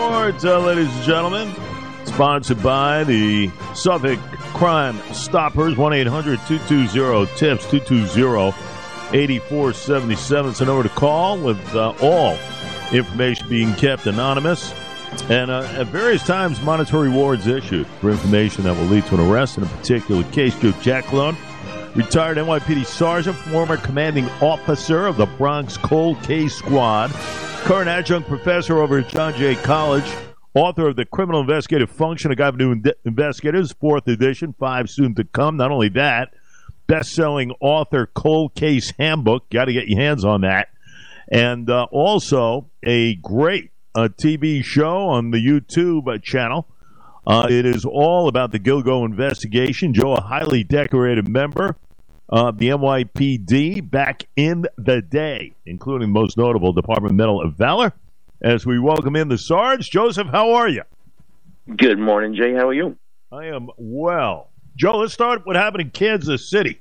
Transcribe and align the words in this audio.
Uh, 0.00 0.60
ladies 0.60 0.94
and 0.94 1.04
gentlemen. 1.04 1.52
Sponsored 2.04 2.62
by 2.62 3.02
the 3.02 3.50
Suffolk 3.74 4.20
Crime 4.54 4.96
Stoppers, 5.12 5.76
1 5.76 5.92
800 5.92 6.38
220 6.46 7.26
TIPS, 7.36 7.68
220 7.68 8.54
8477. 9.12 10.50
It's 10.50 10.60
number 10.60 10.84
to 10.84 10.88
call 10.90 11.36
with 11.38 11.58
uh, 11.74 11.94
all 12.00 12.38
information 12.92 13.48
being 13.48 13.74
kept 13.74 14.06
anonymous. 14.06 14.72
And 15.28 15.50
uh, 15.50 15.66
at 15.76 15.88
various 15.88 16.24
times, 16.24 16.60
monetary 16.62 17.08
rewards 17.08 17.48
issued 17.48 17.88
for 18.00 18.10
information 18.10 18.62
that 18.64 18.76
will 18.76 18.84
lead 18.84 19.04
to 19.06 19.16
an 19.16 19.28
arrest 19.28 19.58
in 19.58 19.64
a 19.64 19.66
particular 19.66 20.22
case. 20.30 20.54
Joe 20.60 20.70
Giacalone, 20.72 21.36
retired 21.96 22.36
NYPD 22.36 22.86
sergeant, 22.86 23.36
former 23.36 23.76
commanding 23.76 24.26
officer 24.40 25.06
of 25.06 25.16
the 25.16 25.26
Bronx 25.26 25.76
Cold 25.76 26.22
Case 26.22 26.54
Squad, 26.54 27.10
current 27.64 27.88
adjunct 27.88 28.28
professor 28.28 28.78
over 28.78 28.98
at 28.98 29.08
John 29.08 29.34
Jay 29.34 29.54
College, 29.54 30.10
author 30.54 30.88
of 30.88 30.96
the 30.96 31.04
Criminal 31.04 31.40
Investigative 31.40 31.90
Function, 31.90 32.30
a 32.30 32.36
guide 32.36 32.58
to 32.58 32.94
investigators, 33.04 33.72
fourth 33.72 34.06
edition, 34.08 34.54
five 34.58 34.88
soon 34.88 35.14
to 35.16 35.24
come. 35.24 35.56
Not 35.56 35.70
only 35.70 35.88
that, 35.90 36.34
best-selling 36.86 37.52
author, 37.60 38.06
Cold 38.06 38.54
Case 38.54 38.92
Handbook. 38.98 39.50
Got 39.50 39.66
to 39.66 39.72
get 39.72 39.88
your 39.88 40.00
hands 40.00 40.24
on 40.24 40.42
that. 40.42 40.68
And 41.30 41.68
uh, 41.68 41.86
also 41.90 42.70
a 42.82 43.16
great 43.16 43.70
uh, 43.94 44.08
TV 44.16 44.64
show 44.64 45.08
on 45.08 45.30
the 45.30 45.38
YouTube 45.38 46.08
uh, 46.08 46.18
channel. 46.22 46.66
Uh, 47.26 47.46
it 47.50 47.66
is 47.66 47.84
all 47.84 48.28
about 48.28 48.52
the 48.52 48.58
Gilgo 48.58 49.04
investigation. 49.04 49.92
Joe, 49.92 50.14
a 50.14 50.22
highly 50.22 50.64
decorated 50.64 51.28
member 51.28 51.76
of 52.28 52.58
the 52.58 52.68
NYPD 52.68 53.90
back 53.90 54.26
in 54.36 54.66
the 54.76 55.00
day, 55.00 55.52
including 55.64 56.10
most 56.10 56.36
notable 56.36 56.72
Department 56.72 57.14
Medal 57.14 57.42
of 57.42 57.54
Valor. 57.54 57.92
As 58.42 58.66
we 58.66 58.78
welcome 58.78 59.16
in 59.16 59.28
the 59.28 59.38
Sarge, 59.38 59.90
Joseph, 59.90 60.28
how 60.28 60.52
are 60.52 60.68
you? 60.68 60.82
Good 61.76 61.98
morning, 61.98 62.34
Jay. 62.34 62.54
How 62.54 62.68
are 62.68 62.74
you? 62.74 62.96
I 63.32 63.46
am 63.46 63.68
well. 63.76 64.48
Joe, 64.76 64.98
let's 64.98 65.12
start 65.12 65.46
what 65.46 65.56
happened 65.56 65.82
in 65.82 65.90
Kansas 65.90 66.48
City. 66.48 66.80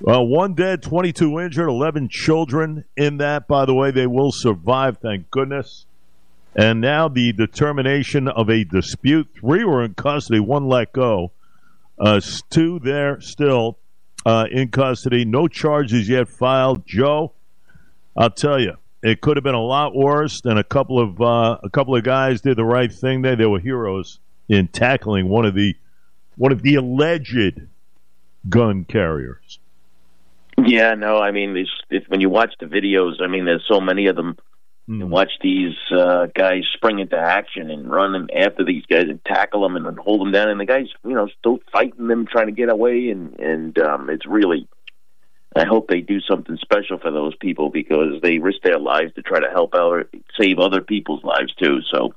Well, 0.00 0.26
one 0.26 0.54
dead, 0.54 0.82
22 0.82 1.40
injured, 1.40 1.68
11 1.68 2.08
children 2.08 2.84
in 2.96 3.18
that. 3.18 3.46
By 3.46 3.66
the 3.66 3.74
way, 3.74 3.90
they 3.90 4.06
will 4.06 4.32
survive, 4.32 4.98
thank 4.98 5.30
goodness. 5.30 5.86
And 6.56 6.80
now 6.80 7.08
the 7.08 7.32
determination 7.32 8.28
of 8.28 8.50
a 8.50 8.64
dispute. 8.64 9.28
Three 9.38 9.64
were 9.64 9.84
in 9.84 9.94
custody, 9.94 10.40
one 10.40 10.66
let 10.66 10.92
go. 10.92 11.32
Uh, 11.98 12.20
two 12.50 12.80
there 12.80 13.20
still 13.20 13.78
uh, 14.24 14.46
in 14.50 14.68
custody. 14.70 15.24
No 15.24 15.48
charges 15.48 16.08
yet 16.08 16.28
filed. 16.28 16.86
Joe, 16.86 17.32
I'll 18.16 18.30
tell 18.30 18.60
you, 18.60 18.76
it 19.02 19.20
could 19.20 19.36
have 19.36 19.44
been 19.44 19.54
a 19.54 19.62
lot 19.62 19.94
worse. 19.94 20.40
Than 20.40 20.58
a 20.58 20.64
couple 20.64 20.98
of 20.98 21.20
uh, 21.20 21.58
a 21.62 21.70
couple 21.70 21.96
of 21.96 22.04
guys 22.04 22.40
did 22.40 22.56
the 22.56 22.64
right 22.64 22.92
thing 22.92 23.22
there. 23.22 23.36
They 23.36 23.46
were 23.46 23.60
heroes 23.60 24.20
in 24.48 24.68
tackling 24.68 25.28
one 25.28 25.44
of 25.44 25.54
the 25.54 25.74
one 26.36 26.52
of 26.52 26.62
the 26.62 26.76
alleged 26.76 27.60
gun 28.48 28.84
carriers. 28.84 29.58
Yeah, 30.58 30.94
no, 30.94 31.18
I 31.18 31.30
mean, 31.30 31.56
it's, 31.56 31.70
it's, 31.90 32.08
when 32.08 32.20
you 32.20 32.28
watch 32.28 32.54
the 32.60 32.66
videos, 32.66 33.22
I 33.22 33.26
mean, 33.26 33.46
there's 33.46 33.64
so 33.66 33.80
many 33.80 34.06
of 34.06 34.16
them. 34.16 34.36
Mm. 34.88 35.02
And 35.02 35.10
watch 35.10 35.30
these 35.40 35.76
uh, 35.96 36.26
guys 36.34 36.64
spring 36.74 36.98
into 36.98 37.16
action 37.16 37.70
and 37.70 37.88
run 37.88 38.28
after 38.36 38.64
these 38.64 38.84
guys 38.86 39.04
and 39.08 39.24
tackle 39.24 39.62
them 39.62 39.76
and 39.76 39.98
hold 39.98 40.20
them 40.20 40.32
down, 40.32 40.48
and 40.48 40.58
the 40.58 40.64
guys, 40.64 40.86
you 41.04 41.14
know, 41.14 41.28
still 41.38 41.60
fighting 41.72 42.08
them, 42.08 42.26
trying 42.26 42.46
to 42.46 42.52
get 42.52 42.68
away, 42.68 43.10
and 43.10 43.38
and 43.38 43.78
um, 43.78 44.10
it's 44.10 44.26
really. 44.26 44.68
I 45.54 45.66
hope 45.66 45.88
they 45.88 46.00
do 46.00 46.18
something 46.22 46.56
special 46.56 46.98
for 46.98 47.10
those 47.10 47.36
people 47.36 47.68
because 47.68 48.22
they 48.22 48.38
risk 48.38 48.62
their 48.62 48.78
lives 48.78 49.12
to 49.14 49.22
try 49.22 49.38
to 49.38 49.50
help 49.50 49.74
out, 49.74 50.08
save 50.40 50.58
other 50.58 50.80
people's 50.80 51.22
lives 51.22 51.54
too. 51.56 51.80
So, 51.92 52.14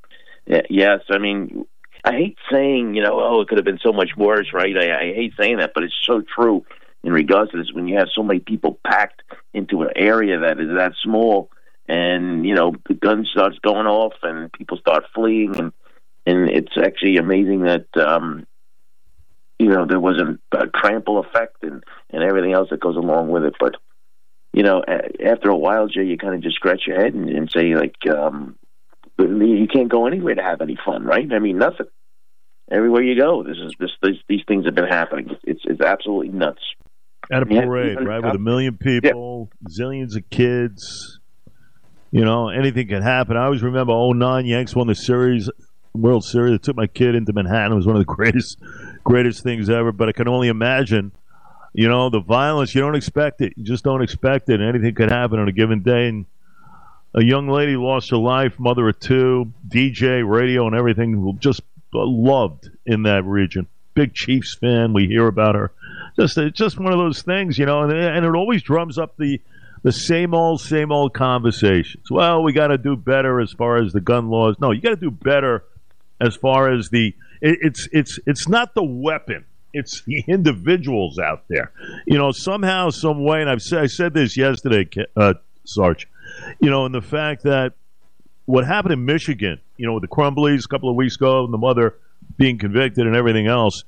yes, 0.69 1.01
I 1.09 1.17
mean, 1.17 1.65
I 2.05 2.13
hate 2.13 2.37
saying, 2.49 2.95
you 2.95 3.03
know, 3.03 3.19
oh, 3.19 3.41
it 3.41 3.49
could 3.49 3.57
have 3.57 3.65
been 3.65 3.79
so 3.83 3.91
much 3.91 4.11
worse, 4.15 4.53
right? 4.53 4.77
I, 4.77 4.99
I 4.99 5.13
hate 5.13 5.33
saying 5.37 5.57
that, 5.57 5.73
but 5.75 5.83
it's 5.83 5.99
so 6.01 6.21
true 6.21 6.65
in 7.03 7.11
regards 7.11 7.51
to 7.51 7.57
this. 7.57 7.73
When 7.73 7.89
you 7.89 7.97
have 7.97 8.07
so 8.13 8.23
many 8.23 8.39
people 8.39 8.79
packed 8.87 9.21
into 9.53 9.81
an 9.81 9.89
area 9.97 10.39
that 10.39 10.59
is 10.59 10.69
that 10.69 10.93
small, 11.03 11.49
and 11.87 12.45
you 12.45 12.55
know 12.55 12.73
the 12.87 12.95
gun 12.95 13.25
starts 13.31 13.57
going 13.59 13.87
off 13.87 14.13
and 14.23 14.51
people 14.51 14.77
start 14.77 15.05
fleeing. 15.13 15.55
And 15.55 15.71
and 16.25 16.49
it's 16.49 16.73
actually 16.77 17.17
amazing 17.17 17.63
that 17.63 17.85
um 17.97 18.45
you 19.59 19.69
know 19.69 19.85
there 19.85 19.99
was 19.99 20.19
a, 20.19 20.57
a 20.57 20.67
trample 20.67 21.19
effect 21.19 21.63
and 21.63 21.83
and 22.09 22.23
everything 22.23 22.53
else 22.53 22.69
that 22.71 22.79
goes 22.79 22.97
along 22.97 23.29
with 23.29 23.43
it. 23.43 23.55
But 23.59 23.75
you 24.53 24.63
know 24.63 24.83
after 24.83 25.49
a 25.49 25.57
while 25.57 25.87
jay 25.87 26.03
you 26.03 26.17
kind 26.17 26.35
of 26.35 26.41
just 26.41 26.55
scratch 26.55 26.83
your 26.87 26.99
head 26.99 27.13
and, 27.13 27.29
and 27.29 27.51
say 27.51 27.75
like 27.75 27.95
um 28.07 28.57
you 29.17 29.67
can't 29.71 29.89
go 29.89 30.07
anywhere 30.07 30.35
to 30.35 30.43
have 30.43 30.61
any 30.61 30.77
fun 30.83 31.03
right? 31.03 31.31
I 31.31 31.39
mean 31.39 31.57
nothing. 31.57 31.87
Everywhere 32.71 33.03
you 33.03 33.19
go 33.19 33.43
this 33.43 33.57
is 33.57 33.73
this, 33.79 33.91
this 34.01 34.15
these 34.27 34.41
things 34.47 34.65
have 34.65 34.75
been 34.75 34.87
happening. 34.87 35.35
It's 35.43 35.61
it's 35.65 35.81
absolutely 35.81 36.29
nuts. 36.29 36.61
At 37.31 37.41
a 37.41 37.45
parade 37.45 37.97
yeah. 37.99 38.07
right 38.07 38.23
with 38.23 38.35
a 38.35 38.39
million 38.39 38.77
people 38.77 39.49
yeah. 39.61 39.67
zillions 39.69 40.15
of 40.15 40.29
kids 40.29 41.19
you 42.15 42.23
know, 42.23 42.47
anything 42.47 42.87
can 42.87 43.01
happen. 43.01 43.35
I 43.35 43.43
always 43.43 43.61
remember 43.61 43.91
09 43.93 44.45
Yanks 44.45 44.73
won 44.73 44.87
the 44.87 44.95
series, 44.95 45.49
World 45.93 46.23
Series. 46.23 46.53
I 46.53 46.57
took 46.59 46.77
my 46.77 46.87
kid 46.87 47.13
into 47.13 47.33
Manhattan. 47.33 47.73
It 47.73 47.75
was 47.75 47.85
one 47.85 47.97
of 47.97 47.99
the 47.99 48.05
greatest, 48.15 48.57
greatest 49.03 49.43
things 49.43 49.69
ever. 49.69 49.91
But 49.91 50.07
I 50.07 50.13
can 50.13 50.29
only 50.29 50.47
imagine, 50.47 51.11
you 51.73 51.89
know, 51.89 52.09
the 52.09 52.21
violence. 52.21 52.73
You 52.73 52.79
don't 52.79 52.95
expect 52.95 53.41
it. 53.41 53.51
You 53.57 53.65
just 53.65 53.83
don't 53.83 54.01
expect 54.01 54.47
it. 54.47 54.61
Anything 54.61 54.95
could 54.95 55.11
happen 55.11 55.39
on 55.39 55.49
a 55.49 55.51
given 55.51 55.81
day. 55.81 56.07
And 56.07 56.25
a 57.15 57.21
young 57.21 57.49
lady 57.49 57.75
lost 57.75 58.11
her 58.11 58.17
life, 58.17 58.57
mother 58.61 58.87
of 58.87 58.97
two, 58.97 59.51
DJ, 59.67 60.25
radio, 60.25 60.67
and 60.67 60.75
everything. 60.75 61.37
Just 61.39 61.63
loved 61.93 62.69
in 62.85 63.03
that 63.03 63.25
region. 63.25 63.67
Big 63.93 64.13
Chiefs 64.13 64.55
fan. 64.55 64.93
We 64.93 65.07
hear 65.07 65.27
about 65.27 65.55
her. 65.55 65.73
Just, 66.17 66.37
it's 66.37 66.57
just 66.57 66.79
one 66.79 66.93
of 66.93 66.97
those 66.97 67.23
things, 67.23 67.57
you 67.57 67.65
know, 67.65 67.81
and, 67.81 67.91
and 67.91 68.25
it 68.25 68.35
always 68.35 68.63
drums 68.63 68.97
up 68.97 69.17
the 69.17 69.41
the 69.85 69.91
same 69.91 70.33
old, 70.33 70.59
same 70.61 70.91
old 70.91 71.13
conversations. 71.13 72.09
Well, 72.09 72.41
we 72.41 72.53
got 72.53 72.67
to 72.67 72.77
do 72.79 72.95
better 72.95 73.39
as 73.39 73.51
far 73.51 73.77
as 73.77 73.93
the 73.93 74.01
gun 74.01 74.29
laws. 74.29 74.55
No, 74.59 74.71
you 74.71 74.81
got 74.81 74.89
to 74.89 74.95
do 74.95 75.11
better 75.11 75.63
as 76.19 76.35
far 76.35 76.73
as 76.73 76.89
the. 76.89 77.13
It, 77.39 77.59
it's 77.61 77.87
it's 77.91 78.19
it's 78.25 78.47
not 78.47 78.73
the 78.73 78.83
weapon. 78.83 79.45
It's 79.73 80.01
the 80.01 80.23
individuals 80.27 81.19
out 81.19 81.43
there. 81.49 81.71
You 82.07 82.17
know, 82.17 82.31
somehow, 82.31 82.89
some 82.89 83.23
way, 83.23 83.41
and 83.41 83.49
I've 83.49 83.61
said, 83.61 83.83
I 83.83 83.85
said 83.85 84.15
this 84.15 84.35
yesterday, 84.35 84.89
uh, 85.15 85.35
Sarge. 85.65 86.07
You 86.59 86.71
know, 86.71 86.85
and 86.85 86.95
the 86.95 87.03
fact 87.03 87.43
that 87.43 87.73
what 88.45 88.65
happened 88.65 88.93
in 88.93 89.05
Michigan, 89.05 89.61
you 89.77 89.85
know, 89.85 89.93
with 89.93 90.01
the 90.01 90.07
Crumbleys 90.07 90.65
a 90.65 90.67
couple 90.67 90.89
of 90.89 90.95
weeks 90.95 91.15
ago, 91.15 91.43
and 91.43 91.53
the 91.53 91.59
mother 91.59 91.95
being 92.37 92.57
convicted 92.57 93.05
and 93.05 93.15
everything 93.15 93.45
else, 93.45 93.83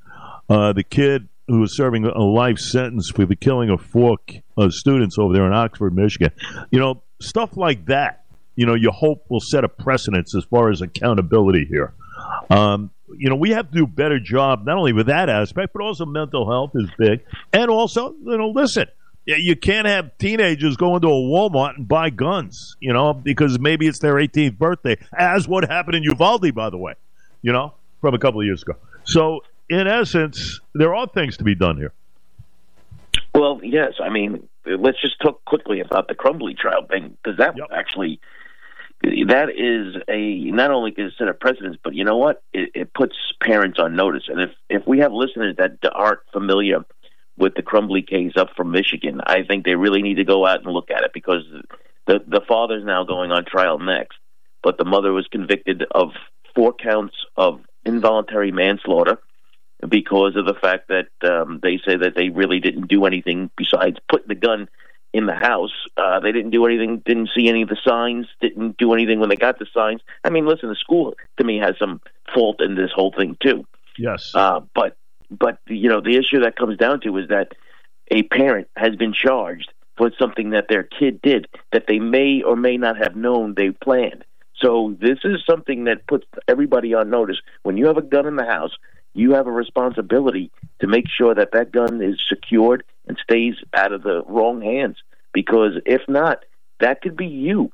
uh, 0.48 0.74
the 0.74 0.84
kid 0.84 1.28
who 1.48 1.60
was 1.60 1.76
serving 1.76 2.06
a 2.06 2.20
life 2.20 2.60
sentence 2.60 3.10
for 3.10 3.26
the 3.26 3.36
killing 3.36 3.70
of 3.70 3.82
four 3.82 4.18
uh, 4.58 4.70
students 4.70 5.18
over 5.18 5.34
there 5.34 5.46
in 5.46 5.54
Oxford, 5.54 5.96
Michigan. 5.96 6.32
You 6.72 6.80
know, 6.80 7.04
stuff 7.22 7.56
like 7.56 7.86
that. 7.86 8.26
You 8.56 8.66
know, 8.66 8.74
you 8.74 8.92
hope 8.92 9.26
will 9.30 9.40
set 9.40 9.64
a 9.64 9.70
precedence 9.70 10.36
as 10.36 10.44
far 10.46 10.70
as 10.70 10.82
accountability 10.82 11.66
here. 11.66 11.94
Um, 12.50 12.92
you 13.16 13.30
know, 13.30 13.36
we 13.36 13.52
have 13.52 13.70
to 13.72 13.78
do 13.78 13.84
a 13.84 13.88
better 13.88 14.20
job 14.20 14.66
not 14.66 14.78
only 14.78 14.94
with 14.94 15.08
that 15.08 15.30
aspect, 15.30 15.74
but 15.74 15.82
also 15.82 16.06
mental 16.06 16.50
health 16.50 16.72
is 16.76 16.90
big, 16.98 17.24
and 17.54 17.70
also, 17.70 18.14
you 18.24 18.38
know, 18.38 18.50
listen. 18.50 18.88
You 19.30 19.58
can't 19.58 19.86
have 19.86 20.18
teenagers 20.20 20.78
go 20.78 20.96
into 20.96 21.10
a 21.10 21.12
Walmart 21.12 21.76
and 21.76 21.86
buy 21.86 22.10
guns, 22.10 22.78
you 22.80 22.94
know, 22.94 23.14
because 23.14 23.60
maybe 23.60 23.86
it's 23.86 24.00
their 24.00 24.14
18th 24.14 24.58
birthday, 24.58 24.96
as 25.18 25.50
what 25.50 25.70
happened 25.70 25.98
in 25.98 26.04
Uvalde, 26.04 26.56
by 26.56 26.70
the 26.70 26.78
way, 26.78 26.94
you 27.42 27.52
know, 27.52 27.74
from 28.00 28.14
a 28.14 28.20
couple 28.20 28.40
of 28.40 28.46
years 28.46 28.62
ago. 28.62 28.76
So 29.04 29.42
in 29.70 29.88
essence, 29.88 30.60
there 30.74 30.96
are 30.96 31.08
things 31.08 31.38
to 31.38 31.44
be 31.44 31.56
done 31.56 31.78
here. 31.78 31.94
Well, 33.34 33.60
yes. 33.64 33.94
I 34.04 34.10
mean, 34.10 34.48
let's 34.66 35.02
just 35.02 35.22
talk 35.22 35.44
quickly 35.46 35.80
about 35.80 36.08
the 36.08 36.16
Crumbley 36.16 36.58
trial 36.58 36.86
thing 36.88 37.18
because 37.24 37.38
that 37.38 37.58
yep. 37.58 37.68
actually 37.72 38.20
that 39.04 39.50
is 39.56 40.02
a 40.08 40.52
not 40.52 40.72
only 40.72 40.92
is 40.92 41.14
set 41.18 41.28
a 41.28 41.34
precedence, 41.34 41.78
but 41.84 41.94
you 41.94 42.04
know 42.04 42.18
what? 42.18 42.42
It, 42.52 42.72
it, 42.74 42.94
puts 42.94 43.16
parents 43.42 43.78
on 43.80 43.96
notice. 43.96 44.24
And 44.28 44.42
if 44.42 44.50
if 44.70 44.88
we 44.88 45.00
have 45.00 45.14
listeners 45.14 45.56
that 45.58 45.78
aren't 45.94 46.22
familiar 46.34 46.84
with 47.38 47.54
the 47.54 47.62
Crumbley 47.62 48.08
case 48.08 48.34
up 48.36 48.50
from 48.56 48.72
Michigan, 48.72 49.22
I 49.24 49.44
think 49.44 49.66
they 49.66 49.76
really 49.76 50.02
need 50.02 50.16
to 50.16 50.24
go 50.24 50.46
out 50.46 50.64
and 50.64 50.74
look 50.74 50.90
at 50.90 51.04
it 51.04 51.12
because 51.14 51.44
the 52.08 52.20
the 52.28 52.42
father's 52.48 52.84
now 52.84 53.04
going 53.04 53.32
on 53.32 53.46
trial 53.46 53.78
next, 53.78 54.18
but 54.64 54.78
the 54.80 54.86
mother 54.86 55.14
was 55.14 55.28
convicted 55.28 55.84
of 55.92 56.10
four 56.56 56.74
counts 56.74 57.16
of 57.36 57.62
involuntary 57.86 58.52
manslaughter 58.52 59.20
because 59.88 60.36
of 60.36 60.46
the 60.46 60.54
fact 60.54 60.90
that 60.90 61.08
um, 61.30 61.60
they 61.62 61.80
say 61.86 61.98
that 61.98 62.14
they 62.16 62.30
really 62.30 62.60
didn't 62.60 62.88
do 62.88 63.06
anything 63.06 63.50
besides 63.56 63.98
put 64.10 64.28
the 64.28 64.36
gun 64.36 64.68
in 65.14 65.26
the 65.26 65.36
house. 65.36 65.74
Uh, 65.96 66.20
they 66.20 66.32
didn't 66.32 66.52
do 66.52 66.66
anything, 66.66 67.02
didn't 67.06 67.30
see 67.36 67.48
any 67.48 67.62
of 67.62 67.70
the 67.70 67.78
signs, 67.86 68.28
didn't 68.42 68.78
do 68.78 68.94
anything 68.94 69.20
when 69.20 69.30
they 69.30 69.36
got 69.36 69.60
the 69.60 69.68
signs. 69.74 70.02
I 70.24 70.30
mean, 70.30 70.46
listen, 70.46 70.70
the 70.70 70.76
school 70.76 71.16
to 71.38 71.44
me 71.44 71.58
has 71.60 71.76
some 71.80 72.02
fault 72.34 72.62
in 72.62 72.76
this 72.76 72.92
whole 72.94 73.14
thing 73.16 73.38
too. 73.42 73.66
Yes, 73.98 74.32
uh, 74.36 74.62
but 74.74 74.98
but 75.32 75.60
you 75.68 75.90
know 75.90 76.02
the 76.02 76.18
issue 76.18 76.42
that 76.42 76.56
comes 76.56 76.78
down 76.78 77.02
to 77.02 77.18
is 77.18 77.30
that 77.30 77.54
a 78.10 78.24
parent 78.24 78.68
has 78.76 78.96
been 78.96 79.14
charged 79.14 79.72
for 79.98 80.12
something 80.20 80.52
that 80.52 80.68
their 80.70 80.84
kid 80.84 81.22
did 81.22 81.48
that 81.72 81.86
they 81.88 82.00
may 82.00 82.44
or 82.44 82.56
may 82.56 82.78
not 82.78 82.98
have 82.98 83.16
known 83.16 83.56
they 83.56 83.72
planned. 83.72 84.24
So 84.62 84.96
this 85.00 85.20
is 85.24 85.44
something 85.50 85.86
that 85.86 86.08
puts 86.08 86.26
everybody 86.48 86.94
on 86.94 87.10
notice. 87.10 87.38
When 87.64 87.78
you 87.78 87.88
have 87.88 87.98
a 87.98 88.02
gun 88.02 88.28
in 88.28 88.36
the 88.36 88.46
house, 88.46 88.72
you 89.18 89.34
have 89.34 89.48
a 89.48 89.52
responsibility 89.52 90.52
to 90.80 90.88
make 90.88 91.06
sure 91.10 91.34
that 91.34 91.52
that 91.54 91.72
gun 91.72 92.02
is 92.02 92.20
secured 92.30 92.84
and 93.08 93.18
stays 93.22 93.56
out 93.74 93.92
of 93.92 94.04
the 94.04 94.24
wrong 94.28 94.62
hands. 94.62 94.98
Because 95.34 95.74
if 95.86 96.02
not, 96.08 96.46
that 96.80 97.02
could 97.02 97.18
be 97.18 97.28
you. 97.28 97.72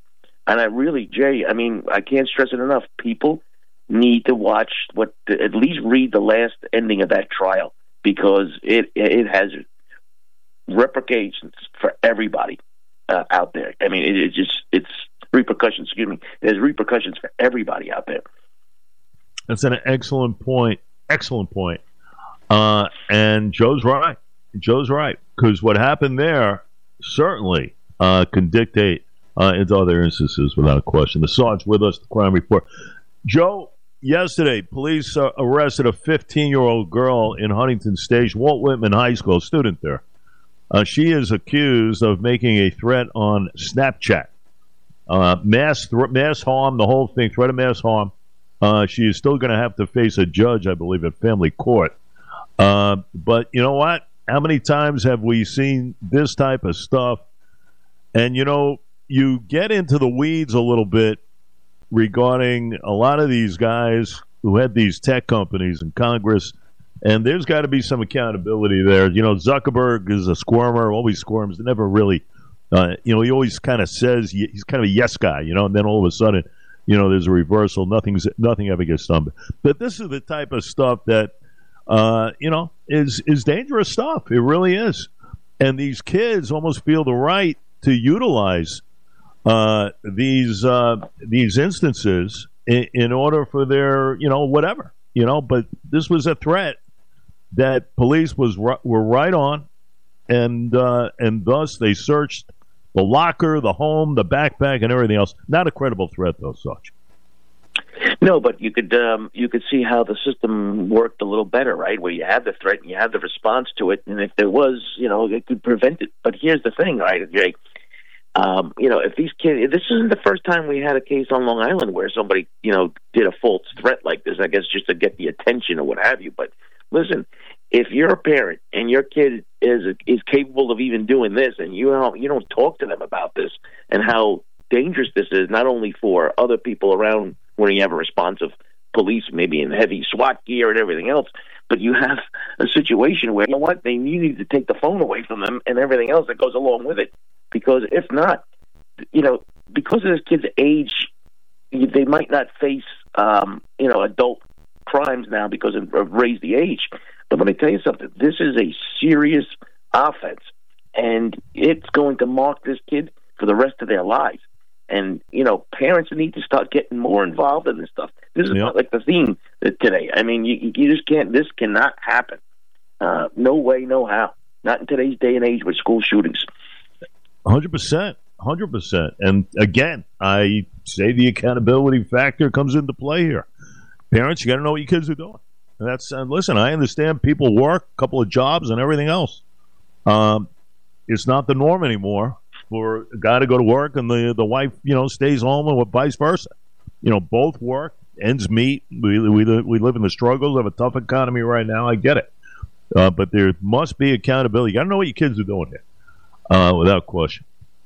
And 0.48 0.60
I 0.60 0.66
really, 0.66 1.06
Jay, 1.12 1.44
I 1.48 1.54
mean, 1.54 1.84
I 1.92 2.02
can't 2.02 2.28
stress 2.28 2.50
it 2.52 2.60
enough. 2.60 2.84
People 2.98 3.42
need 3.90 4.26
to 4.26 4.36
watch 4.36 4.72
what, 4.94 5.14
at 5.30 5.54
least 5.54 5.80
read 5.84 6.12
the 6.12 6.20
last 6.20 6.56
ending 6.72 7.02
of 7.02 7.10
that 7.10 7.30
trial 7.30 7.74
because 8.04 8.48
it 8.62 8.92
it 8.96 9.28
has 9.28 9.52
repercussions 10.68 11.54
for 11.80 11.94
everybody 12.02 12.60
uh, 13.10 13.24
out 13.30 13.54
there. 13.54 13.74
I 13.82 13.90
mean, 13.90 14.04
it, 14.04 14.18
it 14.18 14.34
just 14.34 14.64
it's 14.72 14.92
repercussions. 15.32 15.88
Excuse 15.90 16.08
me. 16.08 16.20
There's 16.42 16.60
repercussions 16.60 17.18
for 17.20 17.32
everybody 17.40 17.92
out 17.92 18.06
there. 18.08 18.22
That's 19.48 19.64
an 19.64 19.78
excellent 19.86 20.40
point. 20.40 20.80
Excellent 21.10 21.52
point. 21.52 21.82
Uh, 22.50 22.88
and 23.10 23.54
Joe's 23.54 23.84
right. 23.84 24.18
Joe's 24.60 24.90
right 24.90 25.18
because 25.36 25.64
what 25.64 25.78
happened 25.78 26.20
there 26.20 26.64
certainly 27.02 27.76
uh, 28.00 28.26
can 28.26 28.50
dictate 28.50 29.06
uh, 29.40 29.54
into 29.56 29.76
other 29.76 30.04
instances 30.04 30.56
without 30.56 30.86
question. 30.86 31.22
The 31.22 31.28
Sarge 31.28 31.66
with 31.66 31.82
us, 31.82 31.98
the 31.98 32.06
crime 32.08 32.34
report. 32.34 32.66
Joe, 33.26 33.72
yesterday, 34.02 34.62
police 34.62 35.18
uh, 35.18 35.32
arrested 35.38 35.86
a 35.86 35.94
15 35.94 36.50
year 36.50 36.60
old 36.60 36.90
girl 36.90 37.34
in 37.34 37.50
Huntington 37.50 37.96
Station, 37.96 38.40
Walt 38.40 38.62
Whitman 38.62 38.92
High 38.92 39.16
School, 39.16 39.40
student 39.40 39.80
there. 39.82 40.04
Uh, 40.70 40.84
she 40.84 41.12
is 41.12 41.32
accused 41.32 42.02
of 42.02 42.22
making 42.22 42.58
a 42.58 42.70
threat 42.70 43.08
on 43.14 43.50
Snapchat. 43.58 44.28
Uh, 45.08 45.36
mass 45.44 45.88
th- 45.88 46.10
mass 46.10 46.42
harm, 46.42 46.78
the 46.78 46.86
whole 46.86 47.08
thing, 47.08 47.30
threat 47.30 47.50
of 47.50 47.56
mass 47.56 47.80
harm. 47.82 48.12
Uh, 48.62 48.86
she 48.86 49.04
is 49.04 49.18
still 49.18 49.38
going 49.38 49.52
to 49.52 49.58
have 49.58 49.76
to 49.76 49.88
face 49.88 50.18
a 50.18 50.26
judge, 50.26 50.68
I 50.68 50.74
believe, 50.74 51.04
at 51.04 51.16
family 51.16 51.52
court. 51.52 51.98
Uh, 52.58 52.98
but 53.14 53.50
you 53.52 53.62
know 53.62 53.74
what? 53.74 54.08
How 54.28 54.40
many 54.40 54.60
times 54.60 55.04
have 55.04 55.22
we 55.22 55.44
seen 55.44 55.96
this 56.02 56.36
type 56.36 56.64
of 56.64 56.76
stuff? 56.76 57.20
And 58.14 58.36
you 58.36 58.46
know, 58.46 58.80
you 59.08 59.40
get 59.42 59.72
into 59.72 59.98
the 59.98 60.08
weeds 60.08 60.54
a 60.54 60.62
little 60.62 60.86
bit 60.86 61.20
regarding 61.92 62.78
a 62.84 62.92
lot 62.92 63.20
of 63.20 63.30
these 63.30 63.58
guys 63.58 64.22
who 64.42 64.58
had 64.58 64.74
these 64.74 65.00
tech 65.00 65.28
companies 65.28 65.82
in 65.82 65.92
Congress, 65.92 66.54
and 67.04 67.26
there's 67.26 67.46
got 67.46 67.62
to 67.62 67.68
be 67.68 67.82
some 67.82 68.02
accountability 68.02 68.82
there. 68.82 69.10
You 69.10 69.22
know, 69.22 69.36
Zuckerberg 69.36 70.10
is 70.12 70.28
a 70.28 70.36
squirmer, 70.36 70.92
always 70.92 71.20
squirms, 71.20 71.60
never 71.60 71.88
really, 71.88 72.24
uh, 72.72 72.96
you 73.04 73.14
know, 73.14 73.22
he 73.22 73.32
always 73.32 73.60
kind 73.60 73.82
of 73.82 73.90
says 73.90 74.32
he's 74.32 74.64
kind 74.64 74.84
of 74.84 74.90
a 74.90 74.92
yes 74.92 75.18
guy, 75.18 75.42
you 75.42 75.54
know, 75.54 75.66
and 75.66 75.76
then 75.76 75.86
all 75.86 76.04
of 76.04 76.08
a 76.08 76.12
sudden, 76.12 76.44
you 76.86 76.98
know, 76.98 77.10
there's 77.10 77.28
a 77.28 77.32
reversal. 77.32 77.86
Nothing's 77.86 78.28
nothing 78.38 78.70
ever 78.70 78.84
gets 78.84 79.08
done. 79.08 79.32
But 79.62 79.80
this 79.80 80.00
is 80.00 80.10
the 80.10 80.20
type 80.20 80.52
of 80.52 80.64
stuff 80.64 81.00
that, 81.06 81.32
uh, 81.88 82.32
you 82.40 82.50
know, 82.50 82.72
is 82.88 83.22
is 83.26 83.44
dangerous 83.44 83.90
stuff. 83.90 84.32
It 84.32 84.42
really 84.42 84.76
is, 84.76 85.10
and 85.60 85.80
these 85.80 86.02
kids 86.02 86.52
almost 86.52 86.84
feel 86.84 87.04
the 87.04 87.14
right 87.14 87.58
to 87.84 87.94
utilize 87.94 88.82
uh, 89.46 89.92
these 90.04 90.66
uh, 90.66 90.98
these 91.20 91.58
instances 91.58 92.48
in, 92.66 92.88
in, 92.94 93.12
order 93.12 93.46
for 93.46 93.66
their 93.66 94.16
you 94.16 94.30
know 94.30 94.46
whatever 94.46 94.94
you 95.14 95.26
know. 95.26 95.42
But 95.42 95.68
this 95.90 96.10
was 96.10 96.28
a 96.28 96.36
threat 96.36 96.78
that 97.54 97.96
police 97.96 98.38
was 98.38 98.58
were 98.58 98.80
right 98.84 99.34
on, 99.34 99.66
and 100.28 100.76
uh, 100.76 101.12
and 101.20 101.46
thus 101.46 101.78
they 101.78 101.94
searched 101.94 102.52
the 102.94 103.04
locker, 103.04 103.60
the 103.60 103.74
home, 103.74 104.16
the 104.16 104.26
backpack, 104.26 104.84
and 104.84 104.92
everything 104.92 105.16
else. 105.16 105.36
Not 105.48 105.68
a 105.68 105.72
credible 105.72 106.08
threat, 106.08 106.36
though, 106.40 106.54
such. 106.54 106.94
No, 108.22 108.40
but 108.40 108.62
you 108.62 108.72
could 108.72 108.94
um, 108.94 109.32
you 109.34 109.50
could 109.50 109.64
see 109.70 109.84
how 109.84 110.04
the 110.04 110.18
system 110.26 110.90
worked 110.90 111.22
a 111.22 111.26
little 111.26 111.46
better, 111.46 111.76
right? 111.76 112.00
Where 112.00 112.12
you 112.12 112.24
had 112.24 112.46
the 112.46 112.54
threat 112.54 112.82
and 112.82 112.90
you 112.90 112.96
had 112.96 113.12
the 113.12 113.20
response 113.20 113.70
to 113.78 113.92
it, 113.92 114.04
and 114.06 114.20
if 114.20 114.32
there 114.38 114.50
was, 114.50 114.82
you 114.98 115.10
know, 115.10 115.28
it 115.28 115.46
could 115.46 115.64
prevent 115.64 116.02
it. 116.02 116.12
But 116.24 116.36
here's 116.40 116.64
the 116.64 116.72
thing, 116.72 116.98
right, 116.98 117.32
Jake? 117.32 117.56
Um, 118.36 118.74
you 118.80 118.90
know, 118.90 119.00
if 119.00 119.16
these 119.16 119.32
kids, 119.34 119.72
this 119.72 119.84
isn't 119.92 120.10
the 120.10 120.20
first 120.26 120.44
time 120.44 120.68
we 120.68 120.80
had 120.80 120.96
a 120.96 121.02
case 121.02 121.28
on 121.30 121.46
Long 121.46 121.60
Island 121.60 121.94
where 121.94 122.10
somebody, 122.10 122.48
you 122.64 122.72
know, 122.72 122.92
did 123.14 123.28
a 123.28 123.32
false 123.32 123.64
threat 123.80 124.00
like 124.04 124.24
this. 124.24 124.38
I 124.40 124.48
guess 124.48 124.64
just 124.72 124.88
to 124.88 124.96
get 124.96 125.18
the 125.18 125.28
attention 125.28 125.80
or 125.80 125.84
what 125.84 126.00
have 126.02 126.22
you. 126.22 126.32
But 126.32 126.52
listen, 126.90 127.26
if 127.74 127.88
you're 127.90 128.14
a 128.14 128.18
parent 128.18 128.62
and 128.72 128.90
your 128.90 129.04
kid 129.04 129.44
is 129.62 129.82
is 130.06 130.22
capable 130.32 130.72
of 130.72 130.80
even 130.80 131.06
doing 131.06 131.34
this, 131.34 131.56
and 131.58 131.76
you 131.76 131.90
don't 131.90 132.22
you 132.22 132.30
don't 132.30 132.50
talk 132.50 132.80
to 132.80 132.86
them 132.86 133.02
about 133.02 133.34
this 133.36 133.52
and 133.90 134.02
how 134.02 134.44
dangerous 134.70 135.10
this 135.16 135.28
is, 135.32 135.50
not 135.50 135.68
only 135.68 135.94
for 136.00 136.34
other 136.38 136.58
people 136.58 136.94
around 136.94 137.36
when 137.56 137.74
you 137.74 137.82
have 137.82 137.92
a 137.92 137.96
responsive 137.96 138.52
police, 138.94 139.24
maybe 139.34 139.62
in 139.62 139.72
heavy 139.72 140.06
SWAT 140.10 140.46
gear 140.46 140.70
and 140.70 140.80
everything 140.80 141.10
else, 141.10 141.28
but 141.68 141.82
you 141.82 141.94
have 141.94 142.20
a 142.60 142.68
situation 142.68 143.34
where 143.34 143.46
you 143.48 143.52
know 143.52 143.58
what 143.58 143.84
they 143.84 143.92
you 143.92 144.00
need 144.00 144.38
to 144.38 144.46
take 144.46 144.68
the 144.68 144.76
phone 144.80 145.02
away 145.02 145.24
from 145.28 145.42
them 145.42 145.60
and 145.66 145.80
everything 145.80 146.12
else 146.12 146.28
that 146.28 146.38
goes 146.38 146.54
along 146.54 146.86
with 146.86 147.00
it 147.00 147.12
because 147.52 147.84
if 147.92 148.06
not, 148.12 148.44
you 149.12 149.22
know, 149.22 149.44
because 149.72 150.04
of 150.06 150.12
this 150.12 150.22
kid's 150.28 150.46
age, 150.58 151.08
they 151.72 152.06
might 152.06 152.30
not 152.30 152.48
face, 152.62 152.84
um, 153.16 153.62
you 153.80 153.88
know, 153.88 154.04
adult 154.04 154.42
crimes 154.86 155.28
now 155.30 155.48
because 155.48 155.76
of, 155.76 155.94
of 155.94 156.12
raised 156.12 156.42
the 156.42 156.56
age. 156.56 156.90
But 157.34 157.40
let 157.40 157.48
me 157.48 157.54
tell 157.56 157.72
you 157.72 157.80
something: 157.84 158.12
this 158.16 158.36
is 158.40 158.56
a 158.56 158.76
serious 159.02 159.46
offense, 159.92 160.42
and 160.94 161.36
it's 161.56 161.90
going 161.92 162.20
to 162.20 162.28
mark 162.28 162.64
this 162.64 162.78
kid 162.88 163.10
for 163.40 163.48
the 163.48 163.56
rest 163.56 163.74
of 163.82 163.88
their 163.88 164.04
lives. 164.04 164.42
And 164.88 165.20
you 165.32 165.44
know, 165.44 165.66
parents 165.74 166.12
need 166.14 166.36
to 166.36 166.42
start 166.42 166.70
getting 166.70 167.00
more 167.00 167.24
involved 167.24 167.68
in 167.68 167.80
this 167.80 167.90
stuff. 167.90 168.12
This 168.36 168.44
is 168.44 168.52
yep. 168.54 168.60
not 168.60 168.76
like 168.76 168.92
the 168.92 169.00
theme 169.00 169.40
today. 169.82 170.12
I 170.14 170.22
mean, 170.22 170.46
you, 170.46 170.74
you 170.76 170.92
just 170.92 171.08
can't. 171.08 171.34
This 171.34 171.48
cannot 171.58 171.96
happen. 172.00 172.38
Uh, 173.02 173.30
no 173.36 173.56
way, 173.56 173.80
no 173.80 174.06
how. 174.06 174.36
Not 174.64 174.82
in 174.82 174.86
today's 174.86 175.18
day 175.18 175.36
and 175.36 175.44
age 175.44 175.64
with 175.66 175.76
school 175.76 176.02
shootings. 176.02 176.46
Hundred 177.48 177.72
percent, 177.72 178.16
hundred 178.40 178.72
percent. 178.72 179.16
And 179.20 179.48
again, 179.58 180.04
I 180.22 180.68
say 180.86 181.14
the 181.14 181.30
accountability 181.30 182.04
factor 182.04 182.52
comes 182.52 182.76
into 182.76 182.94
play 182.94 183.24
here. 183.24 183.48
Parents, 184.12 184.46
you 184.46 184.52
got 184.52 184.58
to 184.58 184.62
know 184.62 184.74
what 184.74 184.82
your 184.82 184.88
kids 184.88 185.10
are 185.10 185.16
doing. 185.16 185.40
And 185.84 185.92
that's 185.92 186.12
listen. 186.12 186.58
I 186.58 186.72
understand 186.72 187.22
people 187.22 187.54
work, 187.54 187.90
a 187.98 188.00
couple 188.00 188.22
of 188.22 188.30
jobs, 188.30 188.70
and 188.70 188.80
everything 188.80 189.10
else. 189.10 189.42
Um, 190.06 190.48
it's 191.10 191.28
not 191.28 191.46
the 191.46 191.56
norm 191.56 191.84
anymore 191.84 192.38
for 192.70 193.08
a 193.14 193.18
guy 193.20 193.40
to 193.40 193.48
go 193.48 193.58
to 193.58 193.64
work 193.64 193.98
and 193.98 194.10
the 194.10 194.34
the 194.34 194.46
wife, 194.46 194.72
you 194.84 194.96
know, 194.96 195.10
stays 195.10 195.42
home, 195.42 195.68
and 195.68 195.92
vice 195.92 196.16
versa. 196.16 196.52
You 197.02 197.10
know, 197.10 197.20
both 197.20 197.62
work, 197.62 197.98
ends 198.22 198.50
meet. 198.50 198.84
We 198.90 199.20
we 199.20 199.44
we 199.44 199.80
live 199.80 199.98
in 199.98 200.04
the 200.04 200.10
struggles 200.10 200.58
of 200.58 200.66
a 200.66 200.72
tough 200.72 200.96
economy 200.96 201.42
right 201.42 201.68
now. 201.68 201.90
I 201.90 201.96
get 201.96 202.16
it, 202.16 202.32
uh, 202.96 203.10
but 203.10 203.32
there 203.32 203.54
must 203.60 203.98
be 203.98 204.14
accountability. 204.14 204.78
I 204.78 204.82
don't 204.82 204.90
know 204.90 204.98
what 204.98 205.08
your 205.08 205.16
kids 205.16 205.38
are 205.38 205.44
doing 205.44 205.68
here 205.68 205.84
uh, 206.50 206.74
without 206.76 207.08
question. 207.08 207.44